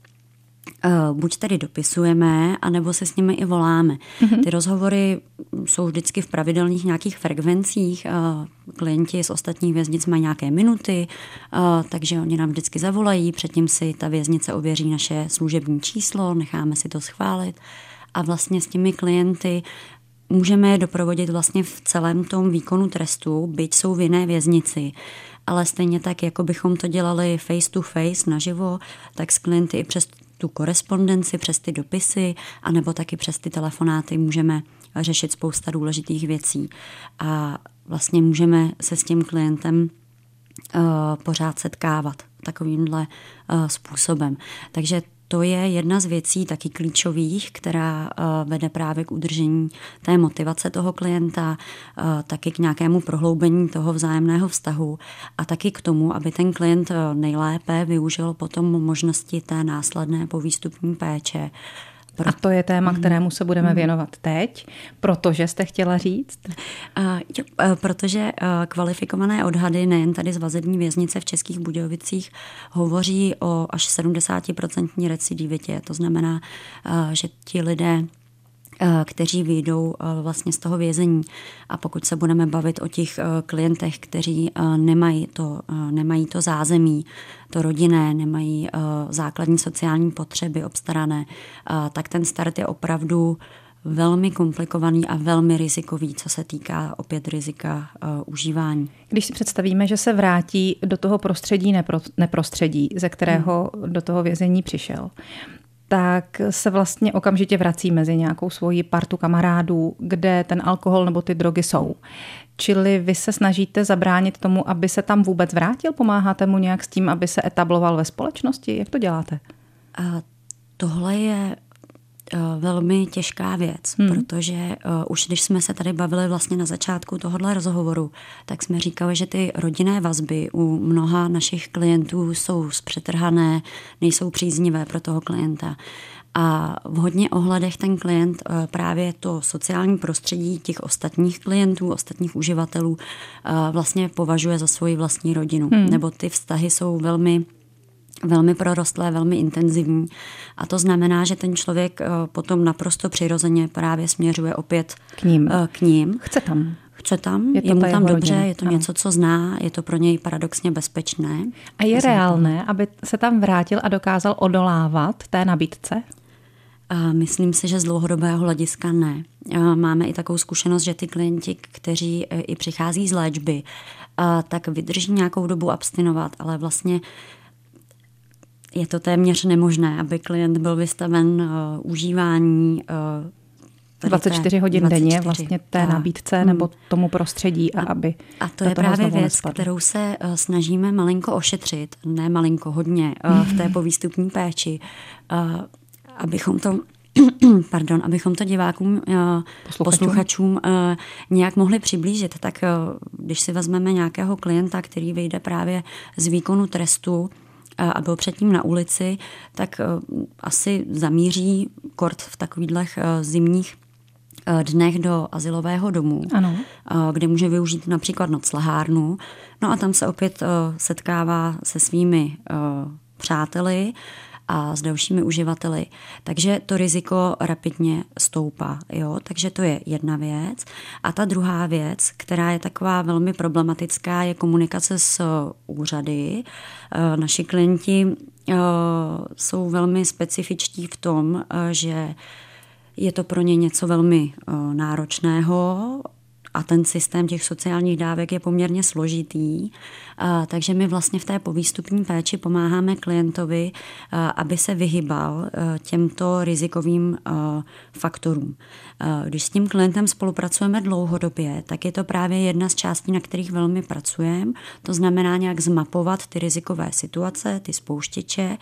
buď 1.14 1.38
tady 1.38 1.58
dopisujeme, 1.58 2.58
anebo 2.62 2.94
se 2.94 3.06
s 3.06 3.16
nimi 3.16 3.34
i 3.34 3.46
voláme. 3.46 3.98
Mm-hmm. 4.22 4.44
Ty 4.44 4.50
rozhovory 4.50 5.22
jsou 5.66 5.88
vždycky 5.88 6.22
v 6.22 6.28
pravidelných 6.28 6.86
nějakých 6.86 7.18
frekvencích. 7.18 8.08
Uh, 8.10 8.48
klienti 8.76 9.24
z 9.24 9.30
ostatních 9.30 9.74
věznic 9.74 10.06
mají 10.06 10.22
nějaké 10.22 10.52
minuty, 10.52 11.08
uh, 11.54 11.60
takže 11.90 12.22
oni 12.22 12.38
nám 12.38 12.50
vždycky 12.50 12.80
zavolají, 12.80 13.32
předtím 13.32 13.68
si 13.68 13.94
ta 13.98 14.08
věznice 14.08 14.54
ověří 14.54 14.90
naše 14.90 15.26
služební 15.28 15.82
číslo, 15.82 16.34
necháme 16.34 16.76
si 16.76 16.90
to 16.90 17.02
schválit 17.02 17.56
a 18.14 18.22
vlastně 18.22 18.62
s 18.62 18.68
těmi 18.68 18.94
klienty 18.94 19.64
můžeme 20.30 20.70
je 20.70 20.78
doprovodit 20.78 21.30
vlastně 21.30 21.64
v 21.64 21.82
celém 21.82 22.24
tom 22.24 22.52
výkonu 22.52 22.88
trestu, 22.88 23.48
byť 23.48 23.74
jsou 23.74 23.96
v 23.96 24.02
jiné 24.02 24.26
věznici 24.26 24.92
ale 25.48 25.66
stejně 25.66 26.00
tak, 26.00 26.24
jako 26.24 26.44
bychom 26.44 26.76
to 26.76 26.88
dělali 26.88 27.38
face 27.38 27.70
to 27.70 27.82
face 27.82 28.30
naživo, 28.30 28.80
tak 29.16 29.32
s 29.32 29.38
klienty 29.38 29.78
i 29.78 29.84
přes 29.84 30.08
tu 30.38 30.48
korespondenci, 30.48 31.38
přes 31.38 31.60
ty 31.60 31.72
dopisy, 31.72 32.36
anebo 32.64 32.94
taky 32.94 33.18
přes 33.18 33.40
ty 33.40 33.50
telefonáty 33.50 34.18
můžeme 34.18 34.62
řešit 34.96 35.32
spousta 35.32 35.72
důležitých 35.72 36.28
věcí. 36.28 36.70
A 37.20 37.58
vlastně 37.86 38.22
můžeme 38.22 38.72
se 38.82 38.96
s 38.96 39.04
tím 39.04 39.24
klientem 39.24 39.90
uh, 40.76 40.82
pořád 41.24 41.60
setkávat 41.60 42.24
takovýmhle 42.44 43.08
uh, 43.54 43.68
způsobem. 43.68 44.38
Takže 44.72 45.02
to 45.28 45.42
je 45.42 45.58
jedna 45.58 46.00
z 46.00 46.06
věcí 46.06 46.46
taky 46.46 46.70
klíčových, 46.70 47.52
která 47.52 48.10
eh, 48.10 48.24
vede 48.46 48.70
právě 48.70 49.06
k 49.06 49.12
udržení 49.12 49.70
té 50.02 50.18
motivace 50.18 50.70
toho 50.70 50.94
klienta, 50.94 51.58
eh, 51.98 52.04
taky 52.28 52.52
k 52.52 52.60
nějakému 52.60 53.02
prohloubení 53.02 53.70
toho 53.70 53.94
vzájemného 53.94 54.48
vztahu 54.48 55.00
a 55.38 55.46
taky 55.46 55.72
k 55.72 55.82
tomu, 55.82 56.16
aby 56.16 56.32
ten 56.32 56.54
klient 56.54 56.92
eh, 56.92 56.96
nejlépe 57.14 57.86
využil 57.86 58.34
potom 58.34 58.66
možnosti 58.66 59.42
té 59.42 59.64
následné 59.64 60.28
povýstupní 60.28 60.96
péče 60.96 61.52
a 62.26 62.32
to 62.32 62.50
je 62.50 62.64
téma, 62.64 62.92
mhm. 62.92 63.00
kterému 63.00 63.32
se 63.32 63.46
budeme 63.46 63.68
mhm. 63.68 63.76
věnovat 63.76 64.10
teď, 64.22 64.68
protože 65.00 65.48
jste 65.48 65.66
chtěla 65.66 65.98
říct? 65.98 66.40
Uh, 66.48 67.20
jo, 67.38 67.44
uh, 67.70 67.76
protože 67.76 68.20
uh, 68.20 68.48
kvalifikované 68.68 69.46
odhady 69.46 69.86
nejen 69.86 70.14
tady 70.14 70.34
z 70.34 70.38
vazební 70.38 70.78
věznice 70.78 71.20
v 71.20 71.26
Českých 71.26 71.60
Budějovicích 71.60 72.32
hovoří 72.72 73.36
o 73.40 73.68
až 73.70 73.88
70% 73.88 75.08
recidivitě. 75.08 75.82
To 75.84 75.94
znamená, 75.94 76.42
uh, 76.86 77.12
že 77.12 77.28
ti 77.46 77.62
lidé 77.62 78.04
kteří 79.06 79.44
vyjdou 79.44 79.94
eh, 80.00 80.22
vlastně 80.22 80.52
z 80.52 80.58
toho 80.58 80.78
vězení. 80.78 81.22
A 81.70 81.78
pokud 81.78 82.06
se 82.06 82.16
budeme 82.16 82.46
bavit 82.46 82.82
o 82.82 82.88
těch 82.88 83.20
eh, 83.20 83.24
klientech, 83.46 84.00
kteří 84.00 84.52
nemají 84.78 85.28
to, 85.34 85.62
nemají 85.92 86.26
to 86.26 86.42
zázemí, 86.42 87.06
to 87.50 87.62
rodinné, 87.62 88.14
nemají 88.14 88.68
základní 89.10 89.58
sociální 89.58 90.12
potřeby 90.12 90.64
obstarané, 90.64 91.26
tak 91.94 92.10
ten 92.10 92.26
start 92.26 92.60
je 92.60 92.68
opravdu 92.68 93.38
velmi 93.88 94.32
komplikovaný 94.32 95.08
a 95.08 95.16
velmi 95.16 95.58
rizikový, 95.58 96.14
co 96.14 96.30
se 96.30 96.44
týká 96.44 96.94
opět 96.98 97.28
rizika 97.28 97.90
uh, 98.04 98.24
užívání. 98.26 98.90
Když 99.10 99.26
si 99.26 99.34
představíme, 99.34 99.88
že 99.88 99.98
se 99.98 100.14
vrátí 100.14 100.80
do 100.86 100.98
toho 100.98 101.18
prostředí 101.18 101.72
nepro, 101.72 102.00
neprostředí, 102.18 102.90
ze 102.96 103.10
kterého 103.10 103.72
hmm. 103.74 103.94
do 103.94 104.02
toho 104.02 104.24
vězení 104.24 104.62
přišel, 104.62 105.12
tak 105.88 106.42
se 106.50 106.70
vlastně 106.70 107.14
okamžitě 107.14 107.58
vrací 107.58 107.92
mezi 107.92 108.16
nějakou 108.16 108.50
svoji 108.50 108.84
partu 108.84 109.18
kamarádů, 109.18 109.96
kde 110.00 110.44
ten 110.44 110.62
alkohol 110.66 111.06
nebo 111.06 111.22
ty 111.22 111.36
drogy 111.36 111.64
jsou. 111.64 111.96
Čili 112.58 113.00
vy 113.00 113.16
se 113.16 113.32
snažíte 113.32 113.86
zabránit 113.86 114.38
tomu, 114.38 114.70
aby 114.70 114.90
se 114.90 115.02
tam 115.02 115.24
vůbec 115.24 115.54
vrátil? 115.54 115.94
Pomáháte 115.94 116.46
mu 116.46 116.58
nějak 116.58 116.84
s 116.84 116.88
tím, 116.88 117.10
aby 117.10 117.28
se 117.28 117.42
etabloval 117.46 117.98
ve 117.98 118.06
společnosti? 118.06 118.78
Jak 118.78 118.90
to 118.90 118.98
děláte? 118.98 119.40
A 119.98 120.22
tohle 120.78 121.16
je 121.16 121.56
velmi 122.60 123.06
těžká 123.06 123.56
věc, 123.56 123.96
hmm. 124.00 124.10
protože 124.10 124.54
uh, 124.54 125.04
už 125.08 125.28
když 125.28 125.42
jsme 125.42 125.62
se 125.62 125.74
tady 125.74 125.94
bavili 125.94 126.28
vlastně 126.28 126.58
na 126.58 126.66
začátku 126.66 127.18
tohohle 127.18 127.54
rozhovoru, 127.54 128.12
tak 128.46 128.64
jsme 128.64 128.80
říkali, 128.80 129.16
že 129.16 129.26
ty 129.26 129.52
rodinné 129.56 130.02
vazby 130.02 130.50
u 130.54 130.80
mnoha 130.80 131.28
našich 131.28 131.68
klientů 131.68 132.34
jsou 132.34 132.72
zpřetrhané, 132.72 133.62
nejsou 134.02 134.30
příznivé 134.30 134.86
pro 134.86 135.00
toho 135.00 135.22
klienta. 135.22 135.76
A 136.40 136.76
v 136.86 136.98
hodně 136.98 137.30
ohledech 137.30 137.78
ten 137.78 137.98
klient 137.98 138.44
eh, 138.50 138.68
právě 138.72 139.14
to 139.20 139.42
sociální 139.42 139.98
prostředí 139.98 140.60
těch 140.60 140.80
ostatních 140.80 141.40
klientů, 141.40 141.90
ostatních 141.90 142.36
uživatelů 142.36 142.98
eh, 143.00 143.52
vlastně 143.72 144.10
považuje 144.10 144.60
za 144.60 144.68
svoji 144.68 144.96
vlastní 144.96 145.34
rodinu. 145.34 145.70
Hmm. 145.74 145.90
Nebo 145.90 146.12
ty 146.12 146.30
vztahy 146.30 146.70
jsou 146.70 146.98
velmi 146.98 147.46
velmi 148.24 148.56
prorostlé, 148.56 149.12
velmi 149.12 149.36
intenzivní. 149.36 150.06
A 150.58 150.66
to 150.66 150.80
znamená, 150.80 151.26
že 151.26 151.36
ten 151.36 151.56
člověk 151.56 152.02
eh, 152.02 152.08
potom 152.32 152.64
naprosto 152.64 153.10
přirozeně 153.10 153.68
právě 153.68 154.08
směřuje 154.08 154.56
opět 154.56 154.96
k 155.16 155.24
ním. 155.24 155.50
K 155.72 155.82
ním. 155.82 156.20
Chce 156.22 156.42
tam. 156.42 156.76
Chce 156.92 157.18
tam, 157.18 157.56
je, 157.56 157.62
to 157.62 157.68
je 157.68 157.76
mu 157.76 157.82
tam 157.82 158.06
dobře, 158.06 158.34
rodina. 158.34 158.46
je 158.46 158.56
to 158.56 158.66
ano. 158.66 158.72
něco, 158.72 158.94
co 158.94 159.12
zná, 159.12 159.58
je 159.62 159.70
to 159.70 159.82
pro 159.82 159.98
něj 159.98 160.18
paradoxně 160.18 160.72
bezpečné. 160.72 161.46
A 161.80 161.84
je 161.84 162.02
reálné, 162.02 162.64
aby 162.64 162.88
se 163.04 163.18
tam 163.18 163.42
vrátil 163.42 163.80
a 163.84 163.90
dokázal 163.90 164.36
odolávat 164.40 165.24
té 165.30 165.46
nabídce? 165.46 166.04
Myslím 167.12 167.54
si, 167.54 167.68
že 167.68 167.80
z 167.80 167.84
dlouhodobého 167.84 168.38
hlediska 168.38 168.92
ne. 168.92 169.24
Máme 169.76 170.08
i 170.08 170.14
takovou 170.14 170.38
zkušenost, 170.38 170.84
že 170.84 170.94
ty 170.94 171.08
klienti, 171.08 171.58
kteří 171.62 172.26
i 172.30 172.56
přichází 172.56 173.08
z 173.08 173.12
léčby, 173.12 173.64
tak 174.48 174.68
vydrží 174.68 175.12
nějakou 175.12 175.48
dobu 175.48 175.72
abstinovat, 175.72 176.36
ale 176.40 176.58
vlastně 176.58 177.02
je 178.78 178.88
to 178.88 179.00
téměř 179.00 179.46
nemožné, 179.46 180.00
aby 180.00 180.20
klient 180.20 180.58
byl 180.58 180.76
vystaven 180.76 181.28
uh, 181.28 181.92
užívání 181.92 182.82
uh, 184.04 184.10
24 184.10 184.60
hodin 184.60 184.80
24. 184.80 185.10
denně 185.10 185.22
vlastně 185.22 185.60
té 185.70 185.80
a, 185.80 185.86
nabídce 185.86 186.38
hmm. 186.38 186.48
nebo 186.48 186.70
tomu 186.90 187.10
prostředí 187.10 187.74
a, 187.74 187.82
a 187.82 187.86
aby 187.86 188.16
A 188.40 188.50
to 188.50 188.64
je 188.64 188.76
právě 188.76 189.10
věc, 189.10 189.24
nespadl. 189.24 189.54
kterou 189.54 189.80
se 189.80 190.18
uh, 190.24 190.34
snažíme 190.36 190.92
malinko 190.92 191.36
ošetřit, 191.36 191.96
ne 192.06 192.30
malinko, 192.30 192.72
hodně 192.72 193.16
uh, 193.26 193.46
v 193.46 193.58
té 193.58 193.70
povýstupní 193.70 194.30
péči. 194.30 194.80
Uh, 195.32 195.62
abychom 196.18 196.60
to 196.60 196.80
pardon, 197.70 198.02
abychom 198.04 198.36
to 198.36 198.44
divákům, 198.44 199.02
eh, 199.08 199.14
posluchačům, 199.66 199.84
posluchačům 199.84 200.60
eh, 200.66 200.98
nějak 201.30 201.56
mohli 201.56 201.80
přiblížit, 201.80 202.40
tak 202.40 202.64
eh, 202.64 202.70
když 203.12 203.40
si 203.40 203.52
vezmeme 203.52 203.94
nějakého 203.94 204.38
klienta, 204.38 204.82
který 204.82 205.14
vyjde 205.14 205.40
právě 205.40 205.84
z 206.18 206.28
výkonu 206.28 206.68
trestu 206.68 207.30
a 207.78 208.02
byl 208.02 208.16
předtím 208.16 208.54
na 208.54 208.66
ulici, 208.66 209.18
tak 209.56 209.82
asi 210.40 210.86
zamíří 210.90 211.70
kort 211.96 212.22
v 212.22 212.38
takových 212.38 213.00
zimních 213.22 213.76
dnech 214.64 215.00
do 215.00 215.28
asilového 215.32 215.92
domu, 215.92 216.22
ano. 216.34 216.56
kde 217.12 217.28
může 217.28 217.50
využít 217.50 217.88
například 217.88 218.30
noclehárnu. 218.30 219.18
No 219.62 219.72
a 219.72 219.76
tam 219.76 219.94
se 219.94 220.08
opět 220.08 220.44
setkává 220.78 221.56
se 221.64 221.80
svými 221.80 222.38
přáteli, 223.18 223.94
a 224.48 224.76
s 224.76 224.82
dalšími 224.82 225.24
uživateli. 225.24 225.86
Takže 226.24 226.62
to 226.66 226.78
riziko 226.78 227.36
rapidně 227.40 228.04
stoupá. 228.20 228.80
Jo? 228.94 229.20
Takže 229.24 229.50
to 229.50 229.62
je 229.62 229.82
jedna 229.86 230.16
věc. 230.16 230.66
A 231.04 231.12
ta 231.12 231.26
druhá 231.26 231.66
věc, 231.66 232.12
která 232.18 232.52
je 232.52 232.60
taková 232.60 233.02
velmi 233.02 233.34
problematická, 233.34 234.24
je 234.24 234.34
komunikace 234.34 235.00
s 235.00 235.22
úřady. 235.68 236.44
Eh, 236.92 237.18
naši 237.18 237.44
klienti 237.44 238.08
eh, 238.50 238.56
jsou 239.36 239.70
velmi 239.70 240.06
specifičtí 240.06 240.88
v 240.88 240.98
tom, 240.98 241.44
eh, 241.50 241.74
že 241.74 242.16
je 242.98 243.12
to 243.12 243.24
pro 243.24 243.42
ně 243.42 243.56
něco 243.56 243.88
velmi 243.88 244.34
náročného 244.74 246.02
a 246.58 246.64
ten 246.64 246.86
systém 246.86 247.28
těch 247.28 247.44
sociálních 247.44 247.98
dávek 247.98 248.32
je 248.32 248.40
poměrně 248.40 248.84
složitý, 248.84 249.70
takže 250.48 250.74
my 250.74 250.88
vlastně 250.88 251.20
v 251.20 251.26
té 251.26 251.40
povýstupní 251.40 252.06
péči 252.06 252.38
pomáháme 252.38 252.96
klientovi, 252.96 253.72
aby 254.36 254.58
se 254.58 254.76
vyhybal 254.76 255.50
těmto 255.80 256.44
rizikovým 256.44 257.18
faktorům. 257.92 258.56
Když 259.26 259.44
s 259.44 259.50
tím 259.50 259.68
klientem 259.68 260.08
spolupracujeme 260.08 260.82
dlouhodobě, 260.82 261.64
tak 261.66 261.86
je 261.86 261.92
to 261.92 262.04
právě 262.04 262.40
jedna 262.40 262.70
z 262.70 262.76
částí, 262.76 263.12
na 263.12 263.20
kterých 263.20 263.52
velmi 263.52 263.82
pracujeme. 263.82 264.52
To 264.82 264.94
znamená 264.94 265.38
nějak 265.38 265.60
zmapovat 265.60 266.28
ty 266.28 266.40
rizikové 266.40 266.90
situace, 266.92 267.60
ty 267.60 267.74
spouštěče 267.74 268.58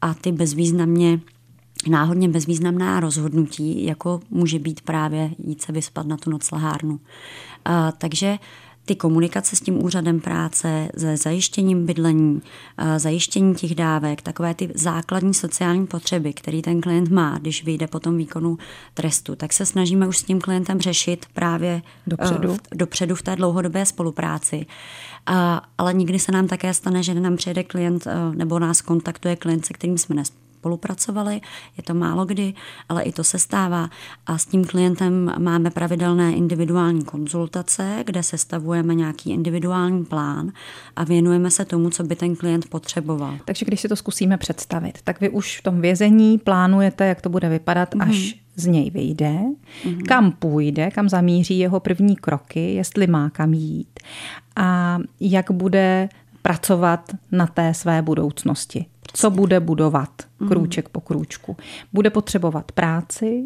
a 0.00 0.14
ty 0.14 0.32
bezvýznamně 0.32 1.20
náhodně 1.88 2.28
bezvýznamná 2.28 3.00
rozhodnutí, 3.00 3.84
jako 3.84 4.20
může 4.30 4.58
být 4.58 4.80
právě 4.80 5.30
jít 5.38 5.62
se 5.62 5.72
vyspat 5.72 6.06
na 6.06 6.16
tu 6.16 6.30
noclahárnu. 6.30 7.00
A, 7.64 7.92
takže 7.92 8.38
ty 8.84 8.96
komunikace 8.96 9.56
s 9.56 9.60
tím 9.60 9.84
úřadem 9.84 10.20
práce, 10.20 10.88
se 10.98 11.16
zajištěním 11.16 11.86
bydlení, 11.86 12.42
zajištění 12.96 13.54
těch 13.54 13.74
dávek, 13.74 14.22
takové 14.22 14.54
ty 14.54 14.70
základní 14.74 15.34
sociální 15.34 15.86
potřeby, 15.86 16.32
který 16.32 16.62
ten 16.62 16.80
klient 16.80 17.10
má, 17.10 17.38
když 17.38 17.64
vyjde 17.64 17.86
po 17.86 18.00
tom 18.00 18.16
výkonu 18.16 18.58
trestu, 18.94 19.36
tak 19.36 19.52
se 19.52 19.66
snažíme 19.66 20.08
už 20.08 20.18
s 20.18 20.22
tím 20.22 20.40
klientem 20.40 20.80
řešit 20.80 21.26
právě 21.34 21.82
dopředu, 22.06 22.54
v, 22.54 22.58
dopředu 22.74 23.14
v 23.14 23.22
té 23.22 23.36
dlouhodobé 23.36 23.86
spolupráci. 23.86 24.66
Ale 25.78 25.94
nikdy 25.94 26.18
se 26.18 26.32
nám 26.32 26.46
také 26.46 26.74
stane, 26.74 27.02
že 27.02 27.14
nám 27.14 27.36
přijede 27.36 27.64
klient 27.64 28.06
nebo 28.34 28.58
nás 28.58 28.80
kontaktuje 28.80 29.36
klient, 29.36 29.66
se 29.66 29.72
kterým 29.72 29.98
jsme 29.98 30.14
spolupracovali, 30.66 31.40
je 31.76 31.82
to 31.82 31.94
málo 31.94 32.24
kdy, 32.24 32.54
ale 32.88 33.02
i 33.02 33.12
to 33.12 33.24
se 33.24 33.38
stává. 33.38 33.90
A 34.26 34.38
s 34.38 34.46
tím 34.46 34.64
klientem 34.64 35.32
máme 35.38 35.70
pravidelné 35.70 36.32
individuální 36.32 37.04
konzultace, 37.04 38.02
kde 38.06 38.22
sestavujeme 38.22 38.94
nějaký 38.94 39.30
individuální 39.30 40.04
plán 40.04 40.52
a 40.96 41.04
věnujeme 41.04 41.50
se 41.50 41.64
tomu, 41.64 41.90
co 41.90 42.02
by 42.02 42.16
ten 42.16 42.36
klient 42.36 42.68
potřeboval. 42.68 43.38
Takže 43.44 43.66
když 43.66 43.80
si 43.80 43.88
to 43.88 43.96
zkusíme 43.96 44.36
představit, 44.36 44.98
tak 45.04 45.20
vy 45.20 45.28
už 45.28 45.58
v 45.58 45.62
tom 45.62 45.80
vězení 45.80 46.38
plánujete, 46.38 47.06
jak 47.06 47.20
to 47.20 47.28
bude 47.28 47.48
vypadat, 47.48 47.94
mm-hmm. 47.94 48.08
až 48.08 48.34
z 48.56 48.66
něj 48.66 48.90
vyjde, 48.90 49.34
mm-hmm. 49.84 50.02
kam 50.02 50.32
půjde, 50.32 50.90
kam 50.90 51.08
zamíří 51.08 51.58
jeho 51.58 51.80
první 51.80 52.16
kroky, 52.16 52.74
jestli 52.74 53.06
má 53.06 53.30
kam 53.30 53.54
jít 53.54 54.00
a 54.56 54.98
jak 55.20 55.50
bude 55.50 56.08
pracovat 56.42 57.12
na 57.32 57.46
té 57.46 57.74
své 57.74 58.02
budoucnosti 58.02 58.86
co 59.16 59.30
bude 59.30 59.60
budovat 59.60 60.10
mhm. 60.40 60.48
krůček 60.48 60.88
po 60.88 61.00
krůčku. 61.00 61.56
Bude 61.92 62.10
potřebovat 62.10 62.72
práci, 62.72 63.44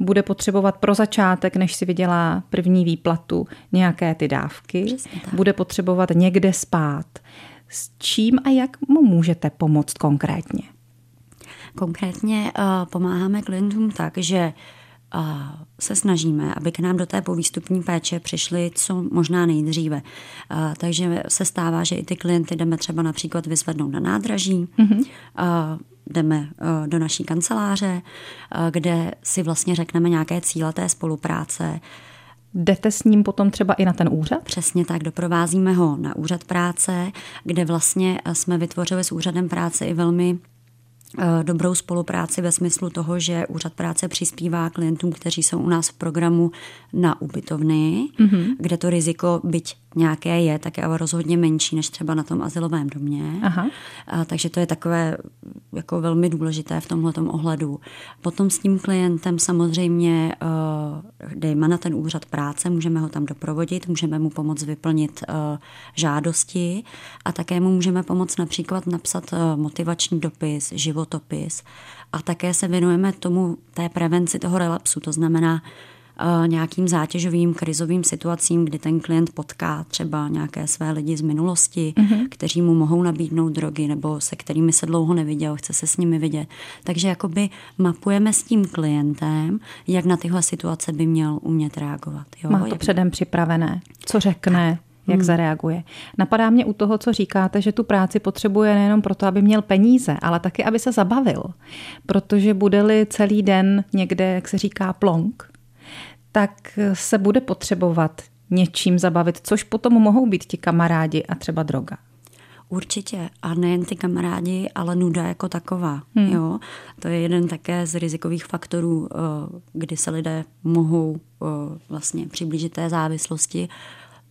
bude 0.00 0.22
potřebovat 0.22 0.76
pro 0.76 0.94
začátek, 0.94 1.56
než 1.56 1.74
si 1.74 1.84
vydělá 1.84 2.42
první 2.50 2.84
výplatu, 2.84 3.46
nějaké 3.72 4.14
ty 4.14 4.28
dávky, 4.28 4.96
bude 5.32 5.52
potřebovat 5.52 6.10
někde 6.14 6.52
spát. 6.52 7.06
S 7.68 7.90
čím 7.98 8.38
a 8.44 8.48
jak 8.48 8.76
mu 8.88 9.02
můžete 9.02 9.50
pomoct 9.50 9.98
konkrétně? 9.98 10.62
Konkrétně 11.74 12.52
uh, 12.58 12.64
pomáháme 12.90 13.42
klientům 13.42 13.90
tak, 13.90 14.18
že 14.18 14.52
se 15.80 15.96
snažíme, 15.96 16.54
aby 16.54 16.72
k 16.72 16.78
nám 16.78 16.96
do 16.96 17.06
té 17.06 17.22
povýstupní 17.22 17.82
péče 17.82 18.20
přišli 18.20 18.70
co 18.74 19.04
možná 19.12 19.46
nejdříve. 19.46 20.02
Takže 20.78 21.22
se 21.28 21.44
stává, 21.44 21.84
že 21.84 21.96
i 21.96 22.04
ty 22.04 22.16
klienty 22.16 22.56
jdeme 22.56 22.76
třeba 22.76 23.02
například 23.02 23.46
vyzvednout 23.46 23.92
na 23.92 24.00
nádraží, 24.00 24.68
mm-hmm. 24.78 25.04
jdeme 26.06 26.48
do 26.86 26.98
naší 26.98 27.24
kanceláře, 27.24 28.02
kde 28.70 29.10
si 29.22 29.42
vlastně 29.42 29.74
řekneme 29.74 30.08
nějaké 30.08 30.40
cíle 30.40 30.72
té 30.72 30.88
spolupráce, 30.88 31.80
Jdete 32.54 32.90
s 32.90 33.04
ním 33.04 33.22
potom 33.22 33.50
třeba 33.50 33.74
i 33.74 33.84
na 33.84 33.92
ten 33.92 34.08
úřad? 34.12 34.42
Přesně 34.42 34.84
tak, 34.84 35.02
doprovázíme 35.02 35.72
ho 35.72 35.96
na 35.96 36.16
úřad 36.16 36.44
práce, 36.44 37.12
kde 37.44 37.64
vlastně 37.64 38.20
jsme 38.32 38.58
vytvořili 38.58 39.04
s 39.04 39.12
úřadem 39.12 39.48
práce 39.48 39.86
i 39.86 39.94
velmi 39.94 40.38
dobrou 41.42 41.74
spolupráci 41.74 42.40
ve 42.42 42.52
smyslu 42.52 42.90
toho, 42.90 43.20
že 43.20 43.46
úřad 43.46 43.72
práce 43.72 44.08
přispívá 44.08 44.70
klientům, 44.70 45.12
kteří 45.12 45.42
jsou 45.42 45.58
u 45.58 45.68
nás 45.68 45.88
v 45.88 45.92
programu 45.92 46.50
na 46.92 47.22
ubytovny, 47.22 48.08
mm-hmm. 48.18 48.56
kde 48.58 48.76
to 48.76 48.90
riziko 48.90 49.40
byť 49.44 49.76
nějaké 49.98 50.40
je, 50.40 50.58
tak 50.58 50.78
je 50.78 50.84
ale 50.84 50.98
rozhodně 50.98 51.36
menší 51.36 51.76
než 51.76 51.90
třeba 51.90 52.14
na 52.14 52.22
tom 52.22 52.42
asilovém 52.42 52.88
domě. 52.88 53.40
Aha. 53.42 53.66
A, 54.06 54.24
takže 54.24 54.50
to 54.50 54.60
je 54.60 54.66
takové 54.66 55.16
jako 55.72 56.00
velmi 56.00 56.28
důležité 56.28 56.80
v 56.80 56.88
tomhle 56.88 57.12
ohledu. 57.26 57.80
Potom 58.22 58.50
s 58.50 58.58
tím 58.58 58.78
klientem 58.78 59.38
samozřejmě 59.38 60.34
uh, 60.42 61.28
dejme 61.34 61.68
na 61.68 61.78
ten 61.78 61.94
úřad 61.94 62.24
práce, 62.24 62.70
můžeme 62.70 63.00
ho 63.00 63.08
tam 63.08 63.26
doprovodit, 63.26 63.88
můžeme 63.88 64.18
mu 64.18 64.30
pomoct 64.30 64.62
vyplnit 64.62 65.24
uh, 65.28 65.34
žádosti 65.94 66.84
a 67.24 67.32
také 67.32 67.60
mu 67.60 67.70
můžeme 67.70 68.02
pomoct 68.02 68.38
například 68.38 68.86
napsat 68.86 69.32
uh, 69.32 69.60
motivační 69.60 70.20
dopis, 70.20 70.72
životopis 70.72 71.62
a 72.12 72.22
také 72.22 72.54
se 72.54 72.68
věnujeme 72.68 73.12
tomu 73.12 73.56
té 73.74 73.88
prevenci 73.88 74.38
toho 74.38 74.58
relapsu, 74.58 75.00
to 75.00 75.12
znamená 75.12 75.62
nějakým 76.46 76.88
zátěžovým 76.88 77.54
krizovým 77.54 78.04
situacím, 78.04 78.64
kdy 78.64 78.78
ten 78.78 79.00
klient 79.00 79.32
potká 79.32 79.84
třeba 79.88 80.28
nějaké 80.28 80.66
své 80.66 80.90
lidi 80.90 81.16
z 81.16 81.20
minulosti, 81.20 81.94
mm-hmm. 81.96 82.26
kteří 82.30 82.62
mu 82.62 82.74
mohou 82.74 83.02
nabídnout 83.02 83.48
drogy 83.48 83.88
nebo 83.88 84.20
se 84.20 84.36
kterými 84.36 84.72
se 84.72 84.86
dlouho 84.86 85.14
neviděl, 85.14 85.56
chce 85.56 85.72
se 85.72 85.86
s 85.86 85.96
nimi 85.96 86.18
vidět. 86.18 86.48
Takže 86.84 87.08
jakoby 87.08 87.50
mapujeme 87.78 88.32
s 88.32 88.42
tím 88.42 88.64
klientem, 88.64 89.60
jak 89.86 90.04
na 90.04 90.16
tyhle 90.16 90.42
situace 90.42 90.92
by 90.92 91.06
měl 91.06 91.38
umět 91.42 91.76
reagovat. 91.76 92.26
Jo? 92.44 92.50
Má 92.50 92.58
to 92.58 92.66
jak... 92.66 92.78
předem 92.78 93.10
připravené, 93.10 93.80
co 94.06 94.20
řekne, 94.20 94.78
jak 95.06 95.18
hmm. 95.18 95.24
zareaguje. 95.24 95.82
Napadá 96.18 96.50
mě 96.50 96.64
u 96.64 96.72
toho, 96.72 96.98
co 96.98 97.12
říkáte, 97.12 97.62
že 97.62 97.72
tu 97.72 97.84
práci 97.84 98.20
potřebuje 98.20 98.74
nejenom 98.74 99.02
proto, 99.02 99.26
aby 99.26 99.42
měl 99.42 99.62
peníze, 99.62 100.16
ale 100.22 100.40
taky, 100.40 100.64
aby 100.64 100.78
se 100.78 100.92
zabavil. 100.92 101.42
Protože 102.06 102.54
bude-li 102.54 103.06
celý 103.10 103.42
den 103.42 103.84
někde, 103.92 104.34
jak 104.34 104.48
se 104.48 104.58
říká, 104.58 104.92
plonk, 104.92 105.50
tak 106.32 106.78
se 106.92 107.18
bude 107.18 107.40
potřebovat 107.40 108.22
něčím 108.50 108.98
zabavit, 108.98 109.40
což 109.42 109.62
potom 109.62 109.92
mohou 109.92 110.26
být 110.26 110.44
ti 110.44 110.56
kamarádi 110.56 111.22
a 111.22 111.34
třeba 111.34 111.62
droga. 111.62 111.96
Určitě. 112.68 113.30
A 113.42 113.54
nejen 113.54 113.84
ty 113.84 113.96
kamarádi, 113.96 114.70
ale 114.74 114.96
nuda 114.96 115.22
jako 115.22 115.48
taková. 115.48 116.02
Hmm. 116.14 116.32
Jo? 116.32 116.58
To 117.00 117.08
je 117.08 117.20
jeden 117.20 117.48
také 117.48 117.86
z 117.86 117.94
rizikových 117.94 118.44
faktorů, 118.44 119.08
eh, 119.12 119.16
kdy 119.72 119.96
se 119.96 120.10
lidé 120.10 120.44
mohou 120.64 121.16
eh, 121.16 121.46
vlastně 121.88 122.26
přiblížit 122.26 122.72
té 122.72 122.88
závislosti. 122.88 123.68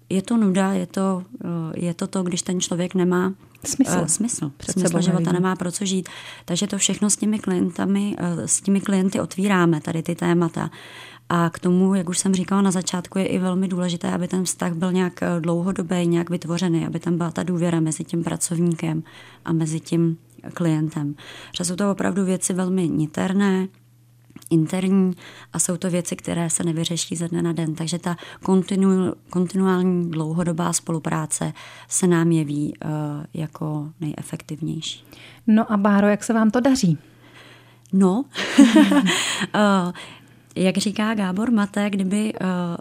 Je 0.10 0.22
to 0.22 0.38
nuda, 0.38 0.74
je 0.74 0.88
to, 0.88 1.24
eh, 1.46 1.80
je 1.80 1.94
to 1.94 2.08
to, 2.08 2.24
když 2.24 2.42
ten 2.42 2.62
člověk 2.62 2.96
nemá 2.96 3.34
smysl, 3.66 3.98
uh, 4.02 4.06
smysl, 4.06 4.52
smysl 4.72 5.02
života, 5.02 5.32
nemá 5.32 5.56
pro 5.56 5.72
co 5.72 5.86
žít. 5.86 6.10
Takže 6.46 6.68
to 6.68 6.78
všechno 6.78 7.10
s 7.10 7.18
těmi 7.18 7.40
klientami, 7.40 8.16
s 8.46 8.62
těmi 8.62 8.82
klienty 8.82 9.20
otvíráme, 9.20 9.82
tady 9.82 10.04
ty 10.04 10.16
témata. 10.16 10.70
A 11.30 11.50
k 11.50 11.60
tomu, 11.60 11.96
jak 11.96 12.10
už 12.10 12.18
jsem 12.18 12.34
říkala 12.34 12.62
na 12.62 12.72
začátku, 12.72 13.20
je 13.20 13.26
i 13.26 13.40
velmi 13.40 13.68
důležité, 13.68 14.12
aby 14.12 14.28
ten 14.28 14.44
vztah 14.44 14.74
byl 14.74 14.92
nějak 14.92 15.24
eh, 15.24 15.28
dlouhodobý, 15.40 16.08
nějak 16.08 16.30
vytvořený, 16.30 16.86
aby 16.86 17.00
tam 17.00 17.18
byla 17.18 17.32
ta 17.32 17.44
důvěra 17.44 17.80
mezi 17.80 18.04
tím 18.04 18.24
pracovníkem 18.24 19.04
a 19.46 19.54
mezi 19.54 19.80
tím 19.80 20.18
klientem. 20.54 21.16
Že 21.58 21.66
jsou 21.66 21.76
to 21.76 21.92
opravdu 21.92 22.26
věci 22.26 22.54
velmi 22.54 22.90
niterné, 22.90 23.68
interní 24.50 25.14
a 25.54 25.60
jsou 25.60 25.78
to 25.78 25.90
věci, 25.90 26.16
které 26.16 26.50
se 26.50 26.64
nevyřeší 26.64 27.16
ze 27.16 27.28
dne 27.28 27.42
na 27.42 27.54
den. 27.54 27.76
Takže 27.76 28.00
ta 28.00 28.18
kontinu, 28.44 29.14
kontinuální 29.30 30.12
dlouhodobá 30.12 30.74
spolupráce 30.74 31.54
se 31.88 32.08
nám 32.08 32.32
jeví 32.32 32.74
uh, 32.86 32.92
jako 33.34 33.90
nejefektivnější. 34.00 35.04
No 35.48 35.72
a 35.72 35.78
Báro, 35.78 36.08
jak 36.08 36.24
se 36.24 36.34
vám 36.34 36.52
to 36.52 36.60
daří? 36.60 36.98
No, 37.94 38.26
uh, 38.60 39.92
jak 40.58 40.78
říká 40.78 41.14
Gábor 41.14 41.52
Mate, 41.52 41.90
kdyby, 41.90 42.34
eh, 42.42 42.78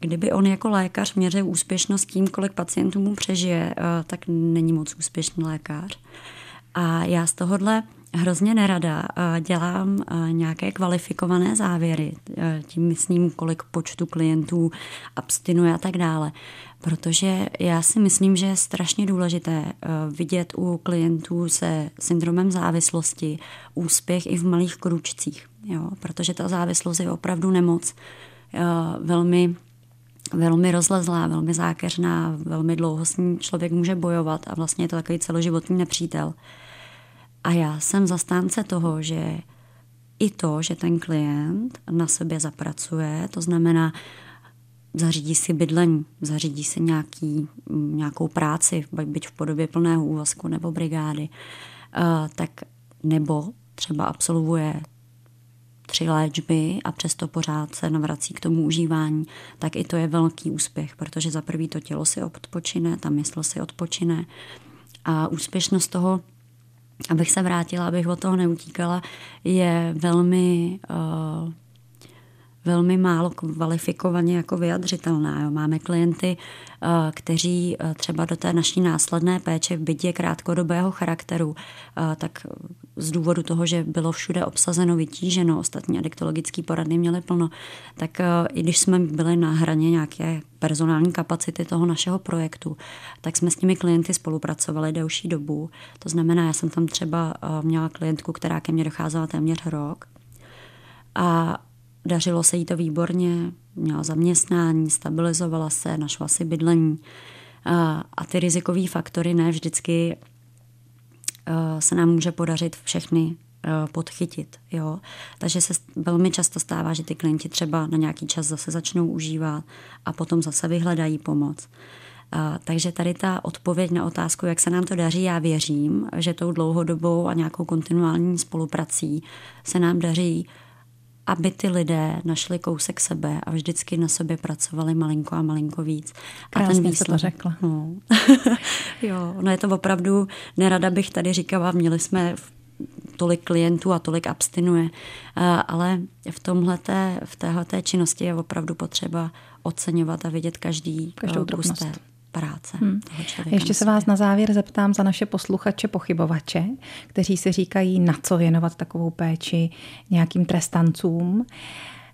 kdyby 0.00 0.32
on 0.32 0.46
jako 0.46 0.70
lékař 0.70 1.14
měřil 1.14 1.48
úspěšnost 1.48 2.06
tím, 2.06 2.26
kolik 2.26 2.52
pacientů 2.52 3.00
mu 3.00 3.14
přežije, 3.14 3.74
eh, 3.76 4.04
tak 4.06 4.20
není 4.28 4.72
moc 4.72 4.94
úspěšný 4.94 5.44
lékař. 5.44 5.98
A 6.74 7.04
já 7.04 7.26
z 7.26 7.32
tohohle 7.32 7.82
hrozně 8.14 8.54
nerada 8.54 9.02
dělám 9.40 9.98
nějaké 10.30 10.72
kvalifikované 10.72 11.56
závěry, 11.56 12.12
tím 12.66 12.88
myslím, 12.88 13.30
kolik 13.30 13.62
počtu 13.62 14.06
klientů 14.06 14.70
abstinuje 15.16 15.74
a 15.74 15.78
tak 15.78 15.98
dále. 15.98 16.32
Protože 16.80 17.46
já 17.60 17.82
si 17.82 18.00
myslím, 18.00 18.36
že 18.36 18.46
je 18.46 18.56
strašně 18.56 19.06
důležité 19.06 19.64
vidět 20.10 20.52
u 20.56 20.76
klientů 20.82 21.48
se 21.48 21.90
syndromem 22.00 22.50
závislosti 22.50 23.38
úspěch 23.74 24.26
i 24.26 24.36
v 24.36 24.46
malých 24.46 24.76
kručcích 24.76 25.46
jo, 25.64 25.90
protože 26.00 26.34
ta 26.34 26.48
závislost 26.48 27.00
je 27.00 27.10
opravdu 27.10 27.50
nemoc 27.50 27.94
velmi 29.00 29.54
velmi 30.32 30.72
rozlezlá, 30.72 31.26
velmi 31.26 31.54
zákeřná, 31.54 32.36
velmi 32.38 32.76
dlouho 32.76 33.04
s 33.04 33.16
ní 33.16 33.38
člověk 33.38 33.72
může 33.72 33.94
bojovat 33.94 34.40
a 34.46 34.54
vlastně 34.54 34.84
je 34.84 34.88
to 34.88 34.96
takový 34.96 35.18
celoživotní 35.18 35.78
nepřítel. 35.78 36.34
A 37.44 37.52
já 37.52 37.80
jsem 37.80 38.06
zastánce 38.06 38.64
toho, 38.64 39.02
že 39.02 39.38
i 40.18 40.30
to, 40.30 40.62
že 40.62 40.74
ten 40.74 40.98
klient 40.98 41.78
na 41.90 42.06
sebe 42.06 42.40
zapracuje, 42.40 43.28
to 43.30 43.40
znamená, 43.40 43.92
zařídí 44.94 45.34
si 45.34 45.52
bydlení, 45.52 46.04
zařídí 46.20 46.64
si 46.64 46.80
nějaký, 46.80 47.48
nějakou 47.70 48.28
práci, 48.28 48.84
byť 49.04 49.28
v 49.28 49.32
podobě 49.32 49.66
plného 49.66 50.04
úvazku 50.04 50.48
nebo 50.48 50.72
brigády, 50.72 51.28
eh, 51.28 52.28
tak 52.34 52.50
nebo 53.02 53.48
třeba 53.74 54.04
absolvuje 54.04 54.80
tři 55.86 56.08
léčby 56.08 56.78
a 56.84 56.92
přesto 56.92 57.28
pořád 57.28 57.74
se 57.74 57.90
navrací 57.90 58.34
k 58.34 58.40
tomu 58.40 58.62
užívání, 58.62 59.26
tak 59.58 59.76
i 59.76 59.84
to 59.84 59.96
je 59.96 60.06
velký 60.06 60.50
úspěch, 60.50 60.96
protože 60.96 61.30
za 61.30 61.42
prvý 61.42 61.68
to 61.68 61.80
tělo 61.80 62.04
si 62.04 62.22
odpočine, 62.22 62.96
ta 62.96 63.10
mysl 63.10 63.42
si 63.42 63.60
odpočine 63.60 64.26
a 65.04 65.28
úspěšnost 65.28 65.88
toho, 65.88 66.20
abych 67.10 67.30
se 67.30 67.42
vrátila, 67.42 67.86
abych 67.86 68.06
od 68.06 68.20
toho 68.20 68.36
neutíkala, 68.36 69.02
je 69.44 69.94
velmi 69.98 70.78
uh, 70.90 71.52
velmi 72.64 72.96
málo 72.96 73.30
kvalifikovaně 73.30 74.36
jako 74.36 74.56
vyjadřitelná. 74.56 75.42
Jo. 75.42 75.50
Máme 75.50 75.78
klienty, 75.78 76.36
eh, 76.36 76.86
kteří 77.14 77.76
eh, 77.78 77.94
třeba 77.94 78.24
do 78.24 78.36
té 78.36 78.52
naší 78.52 78.80
následné 78.80 79.40
péče, 79.40 79.76
byť 79.76 80.04
je 80.04 80.12
krátkodobého 80.12 80.90
charakteru, 80.90 81.54
tak 82.16 82.46
z 82.96 83.10
důvodu 83.10 83.42
toho, 83.42 83.66
že 83.66 83.84
bylo 83.84 84.12
všude 84.12 84.44
obsazeno, 84.44 84.96
vytíženo, 84.96 85.58
ostatní 85.58 85.98
adiktologické 85.98 86.62
poradny 86.62 86.98
měly 86.98 87.20
plno, 87.20 87.50
tak 87.96 88.18
i 88.54 88.62
když 88.62 88.78
jsme 88.78 88.98
byli 88.98 89.36
na 89.36 89.50
hraně 89.50 89.90
nějaké 89.90 90.40
personální 90.58 91.12
kapacity 91.12 91.64
toho 91.64 91.86
našeho 91.86 92.18
projektu, 92.18 92.76
tak 93.20 93.36
jsme 93.36 93.50
s 93.50 93.56
těmi 93.56 93.76
klienty 93.76 94.14
spolupracovali 94.14 94.92
delší 94.92 95.28
dobu. 95.28 95.70
To 95.98 96.08
znamená, 96.08 96.46
já 96.46 96.52
jsem 96.52 96.70
tam 96.70 96.86
třeba 96.86 97.34
měla 97.62 97.88
klientku, 97.88 98.32
která 98.32 98.60
ke 98.60 98.72
mně 98.72 98.84
docházela 98.84 99.26
téměř 99.26 99.66
rok. 99.66 100.04
A 101.14 101.58
Dařilo 102.06 102.42
se 102.42 102.56
jí 102.56 102.64
to 102.64 102.76
výborně, 102.76 103.52
měla 103.76 104.02
zaměstnání, 104.02 104.90
stabilizovala 104.90 105.70
se, 105.70 105.98
našla 105.98 106.28
si 106.28 106.44
bydlení. 106.44 106.98
A 108.16 108.24
ty 108.24 108.40
rizikové 108.40 108.86
faktory 108.86 109.34
ne 109.34 109.50
vždycky 109.50 110.16
se 111.78 111.94
nám 111.94 112.08
může 112.08 112.32
podařit 112.32 112.76
všechny 112.84 113.36
podchytit. 113.92 114.56
Jo? 114.72 114.98
Takže 115.38 115.60
se 115.60 115.74
velmi 115.96 116.30
často 116.30 116.60
stává, 116.60 116.94
že 116.94 117.02
ty 117.02 117.14
klienti 117.14 117.48
třeba 117.48 117.86
na 117.86 117.98
nějaký 117.98 118.26
čas 118.26 118.46
zase 118.46 118.70
začnou 118.70 119.06
užívat 119.06 119.64
a 120.06 120.12
potom 120.12 120.42
zase 120.42 120.68
vyhledají 120.68 121.18
pomoc. 121.18 121.68
A, 122.32 122.58
takže 122.64 122.92
tady 122.92 123.14
ta 123.14 123.44
odpověď 123.44 123.90
na 123.90 124.04
otázku, 124.04 124.46
jak 124.46 124.60
se 124.60 124.70
nám 124.70 124.84
to 124.84 124.94
daří, 124.94 125.22
já 125.22 125.38
věřím, 125.38 126.08
že 126.16 126.34
tou 126.34 126.52
dlouhodobou 126.52 127.28
a 127.28 127.34
nějakou 127.34 127.64
kontinuální 127.64 128.38
spoluprací 128.38 129.22
se 129.64 129.78
nám 129.78 129.98
daří 129.98 130.48
aby 131.26 131.50
ty 131.50 131.68
lidé 131.68 132.20
našli 132.24 132.58
kousek 132.58 133.00
sebe 133.00 133.40
a 133.42 133.50
vždycky 133.50 133.96
na 133.96 134.08
sobě 134.08 134.36
pracovali 134.36 134.94
malinko 134.94 135.34
a 135.34 135.42
malinko 135.42 135.82
víc. 135.82 136.12
Krásně 136.50 136.72
a 136.72 136.74
ten 136.74 136.90
výsledek, 136.90 137.14
to 137.14 137.18
řekla. 137.18 137.56
No. 137.62 137.88
jo, 139.02 139.36
no 139.40 139.50
je 139.50 139.58
to 139.58 139.68
opravdu, 139.68 140.28
nerada 140.56 140.90
bych 140.90 141.10
tady 141.10 141.32
říkala, 141.32 141.72
měli 141.72 141.98
jsme 141.98 142.34
tolik 143.16 143.44
klientů 143.44 143.92
a 143.92 143.98
tolik 143.98 144.26
abstinuje, 144.26 144.88
ale 145.68 146.00
v 146.30 146.40
tomhleté, 146.40 147.20
v 147.24 147.36
téhleté 147.36 147.82
činnosti 147.82 148.24
je 148.24 148.34
opravdu 148.34 148.74
potřeba 148.74 149.30
oceňovat 149.62 150.24
a 150.24 150.28
vidět 150.28 150.58
každý 150.58 151.12
Každou 151.12 151.44
drobnost 151.44 152.13
práce 152.34 152.76
hmm. 152.76 153.00
toho 153.00 153.24
člověka. 153.24 153.56
Ještě 153.56 153.74
se 153.74 153.84
vás 153.84 154.06
na 154.06 154.16
závěr 154.16 154.52
zeptám 154.52 154.94
za 154.94 155.02
naše 155.02 155.26
posluchače, 155.26 155.88
pochybovače, 155.88 156.64
kteří 157.06 157.36
si 157.36 157.52
říkají, 157.52 158.00
na 158.00 158.14
co 158.22 158.36
věnovat 158.36 158.74
takovou 158.74 159.10
péči 159.10 159.70
nějakým 160.10 160.44
trestancům, 160.44 161.46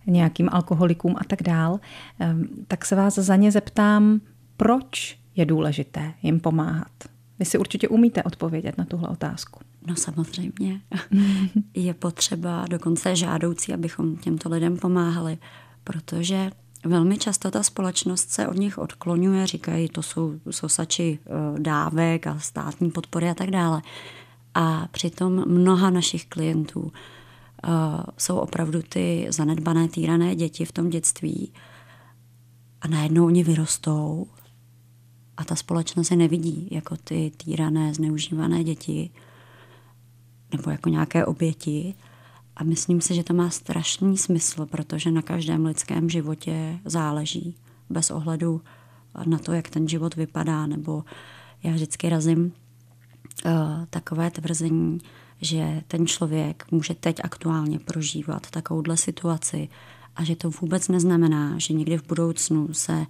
nějakým 0.06 0.48
alkoholikům 0.52 1.16
a 1.18 1.24
tak 1.24 1.42
dál. 1.42 1.80
Ehm, 2.18 2.48
tak 2.68 2.84
se 2.84 2.96
vás 2.96 3.14
za 3.14 3.36
ně 3.36 3.52
zeptám, 3.52 4.20
proč 4.56 5.18
je 5.36 5.46
důležité 5.46 6.12
jim 6.22 6.40
pomáhat. 6.40 6.92
Vy 7.38 7.44
si 7.44 7.58
určitě 7.58 7.88
umíte 7.88 8.22
odpovědět 8.22 8.78
na 8.78 8.84
tuhle 8.84 9.08
otázku. 9.08 9.60
No 9.86 9.96
samozřejmě. 9.96 10.80
je 11.74 11.94
potřeba, 11.94 12.64
dokonce 12.70 13.16
žádoucí, 13.16 13.72
abychom 13.72 14.16
těmto 14.16 14.48
lidem 14.48 14.76
pomáhali, 14.76 15.38
protože 15.84 16.50
velmi 16.84 17.18
často 17.18 17.50
ta 17.50 17.62
společnost 17.62 18.30
se 18.30 18.48
od 18.48 18.56
nich 18.56 18.78
odklonuje, 18.78 19.46
říkají, 19.46 19.88
to 19.88 20.02
jsou 20.02 20.34
sosači 20.50 21.18
eh, 21.26 21.30
dávek 21.58 22.26
a 22.26 22.38
státní 22.38 22.90
podpory 22.90 23.28
a 23.28 23.34
tak 23.34 23.50
dále. 23.50 23.82
A 24.54 24.88
přitom 24.90 25.44
mnoha 25.48 25.90
našich 25.90 26.26
klientů 26.26 26.80
uh, 26.80 26.90
jsou 28.18 28.36
opravdu 28.36 28.82
ty 28.82 29.26
zanedbané, 29.30 29.88
týrané 29.88 30.34
děti 30.34 30.64
v 30.64 30.72
tom 30.72 30.90
dětství 30.90 31.52
a 32.80 32.88
najednou 32.88 33.26
oni 33.26 33.44
vyrostou 33.44 34.26
a 35.36 35.44
ta 35.44 35.56
společnost 35.56 36.10
je 36.10 36.16
nevidí 36.16 36.68
jako 36.70 36.96
ty 36.96 37.32
týrané, 37.36 37.94
zneužívané 37.94 38.64
děti 38.64 39.10
nebo 40.52 40.70
jako 40.70 40.88
nějaké 40.88 41.26
oběti. 41.26 41.94
A 42.56 42.64
myslím 42.64 43.00
si, 43.00 43.14
že 43.14 43.24
to 43.24 43.34
má 43.34 43.50
strašný 43.50 44.18
smysl, 44.18 44.66
protože 44.66 45.10
na 45.10 45.22
každém 45.22 45.66
lidském 45.66 46.10
životě 46.10 46.78
záleží. 46.84 47.54
Bez 47.90 48.10
ohledu 48.10 48.62
na 49.26 49.38
to, 49.38 49.52
jak 49.52 49.70
ten 49.70 49.88
život 49.88 50.16
vypadá, 50.16 50.66
nebo 50.66 51.04
já 51.62 51.72
vždycky 51.72 52.08
razím 52.08 52.52
uh, 53.44 53.52
takové 53.90 54.30
tvrzení, 54.30 54.98
že 55.40 55.82
ten 55.88 56.06
člověk 56.06 56.64
může 56.70 56.94
teď 56.94 57.16
aktuálně 57.24 57.78
prožívat 57.78 58.50
takovouhle 58.50 58.96
situaci 58.96 59.68
a 60.16 60.24
že 60.24 60.36
to 60.36 60.50
vůbec 60.50 60.88
neznamená, 60.88 61.54
že 61.56 61.74
někdy 61.74 61.98
v 61.98 62.06
budoucnu 62.06 62.68
se 62.72 63.06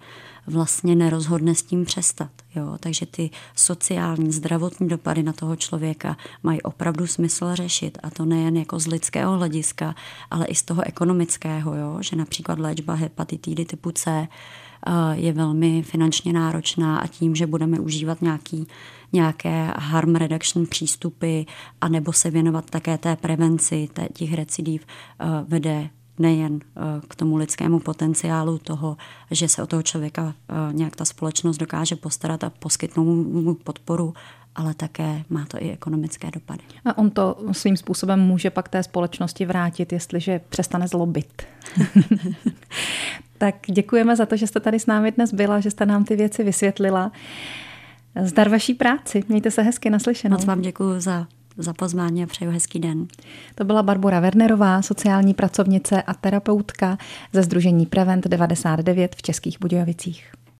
vlastně 0.46 0.94
nerozhodne 0.94 1.54
s 1.54 1.62
tím 1.62 1.84
přestat. 1.84 2.30
Jo? 2.54 2.76
Takže 2.80 3.06
ty 3.06 3.30
sociální, 3.56 4.32
zdravotní 4.32 4.88
dopady 4.88 5.22
na 5.22 5.32
toho 5.32 5.56
člověka 5.56 6.16
mají 6.42 6.62
opravdu 6.62 7.06
smysl 7.06 7.54
řešit 7.54 7.98
a 8.02 8.10
to 8.10 8.24
nejen 8.24 8.56
jako 8.56 8.78
z 8.78 8.86
lidského 8.86 9.36
hlediska, 9.36 9.94
ale 10.30 10.46
i 10.46 10.54
z 10.54 10.62
toho 10.62 10.82
ekonomického, 10.86 11.74
jo? 11.74 11.98
že 12.00 12.16
například 12.16 12.58
léčba 12.58 12.94
hepatitidy 12.94 13.64
typu 13.64 13.90
C 13.90 14.10
eh, 14.10 14.92
je 15.12 15.32
velmi 15.32 15.82
finančně 15.82 16.32
náročná 16.32 16.98
a 16.98 17.06
tím, 17.06 17.34
že 17.34 17.46
budeme 17.46 17.80
užívat 17.80 18.22
nějaký, 18.22 18.66
nějaké 19.12 19.72
harm 19.76 20.14
reduction 20.14 20.66
přístupy 20.66 21.42
a 21.80 21.88
nebo 21.88 22.12
se 22.12 22.30
věnovat 22.30 22.70
také 22.70 22.98
té 22.98 23.16
prevenci 23.16 23.88
těch 24.12 24.34
recidiv, 24.34 24.86
eh, 25.20 25.24
vede 25.48 25.90
nejen 26.20 26.61
eh, 26.62 26.80
k 27.09 27.16
tomu 27.16 27.37
lidskému 27.37 27.78
potenciálu 27.78 28.59
toho, 28.59 28.96
že 29.30 29.48
se 29.48 29.62
o 29.62 29.66
toho 29.66 29.83
člověka 29.83 30.35
eh, 30.48 30.54
nějak 30.72 30.96
ta 30.96 31.04
společnost 31.04 31.56
dokáže 31.56 31.96
postarat 31.96 32.44
a 32.44 32.50
poskytnout 32.50 33.04
mu 33.04 33.54
podporu, 33.54 34.14
ale 34.54 34.74
také 34.74 35.24
má 35.30 35.46
to 35.48 35.62
i 35.62 35.70
ekonomické 35.70 36.30
dopady. 36.30 36.62
A 36.85 36.98
on 36.98 37.11
to 37.11 37.37
svým 37.52 37.76
způsobem 37.76 38.20
může 38.20 38.50
pak 38.50 38.68
té 38.68 38.83
společnosti 38.83 39.46
vrátit, 39.46 39.92
jestliže 39.92 40.40
přestane 40.48 40.88
zlobit. 40.88 41.42
tak 43.38 43.54
děkujeme 43.66 44.16
za 44.16 44.26
to, 44.26 44.37
že 44.37 44.46
jste 44.46 44.61
tady 44.61 44.80
s 44.80 44.87
námi 44.87 45.12
dnes 45.12 45.35
byla, 45.35 45.61
že 45.61 45.70
jste 45.70 45.87
nám 45.87 46.04
ty 46.04 46.16
věci 46.16 46.44
vysvětlila. 46.44 47.12
Zdar 48.22 48.48
vaší 48.48 48.74
práci. 48.74 49.24
Mějte 49.28 49.50
se 49.50 49.62
hezky 49.62 49.90
naslyšenou. 49.90 50.37
Moc 50.37 50.44
vám 50.44 50.61
děkuji 50.61 51.00
za 51.00 51.26
za 51.56 51.72
pozvání 51.72 52.22
a 52.22 52.26
přeju 52.26 52.50
hezký 52.50 52.78
den. 52.78 53.06
To 53.54 53.64
byla 53.64 53.82
Barbara 53.82 54.20
Wernerová, 54.20 54.82
sociální 54.82 55.34
pracovnice 55.34 56.02
a 56.02 56.14
terapeutka 56.14 56.98
ze 57.32 57.42
Združení 57.42 57.86
Prevent 57.86 58.26
99 58.26 59.16
v 59.16 59.22
Českých 59.22 59.60
Budějovicích. 59.60 60.32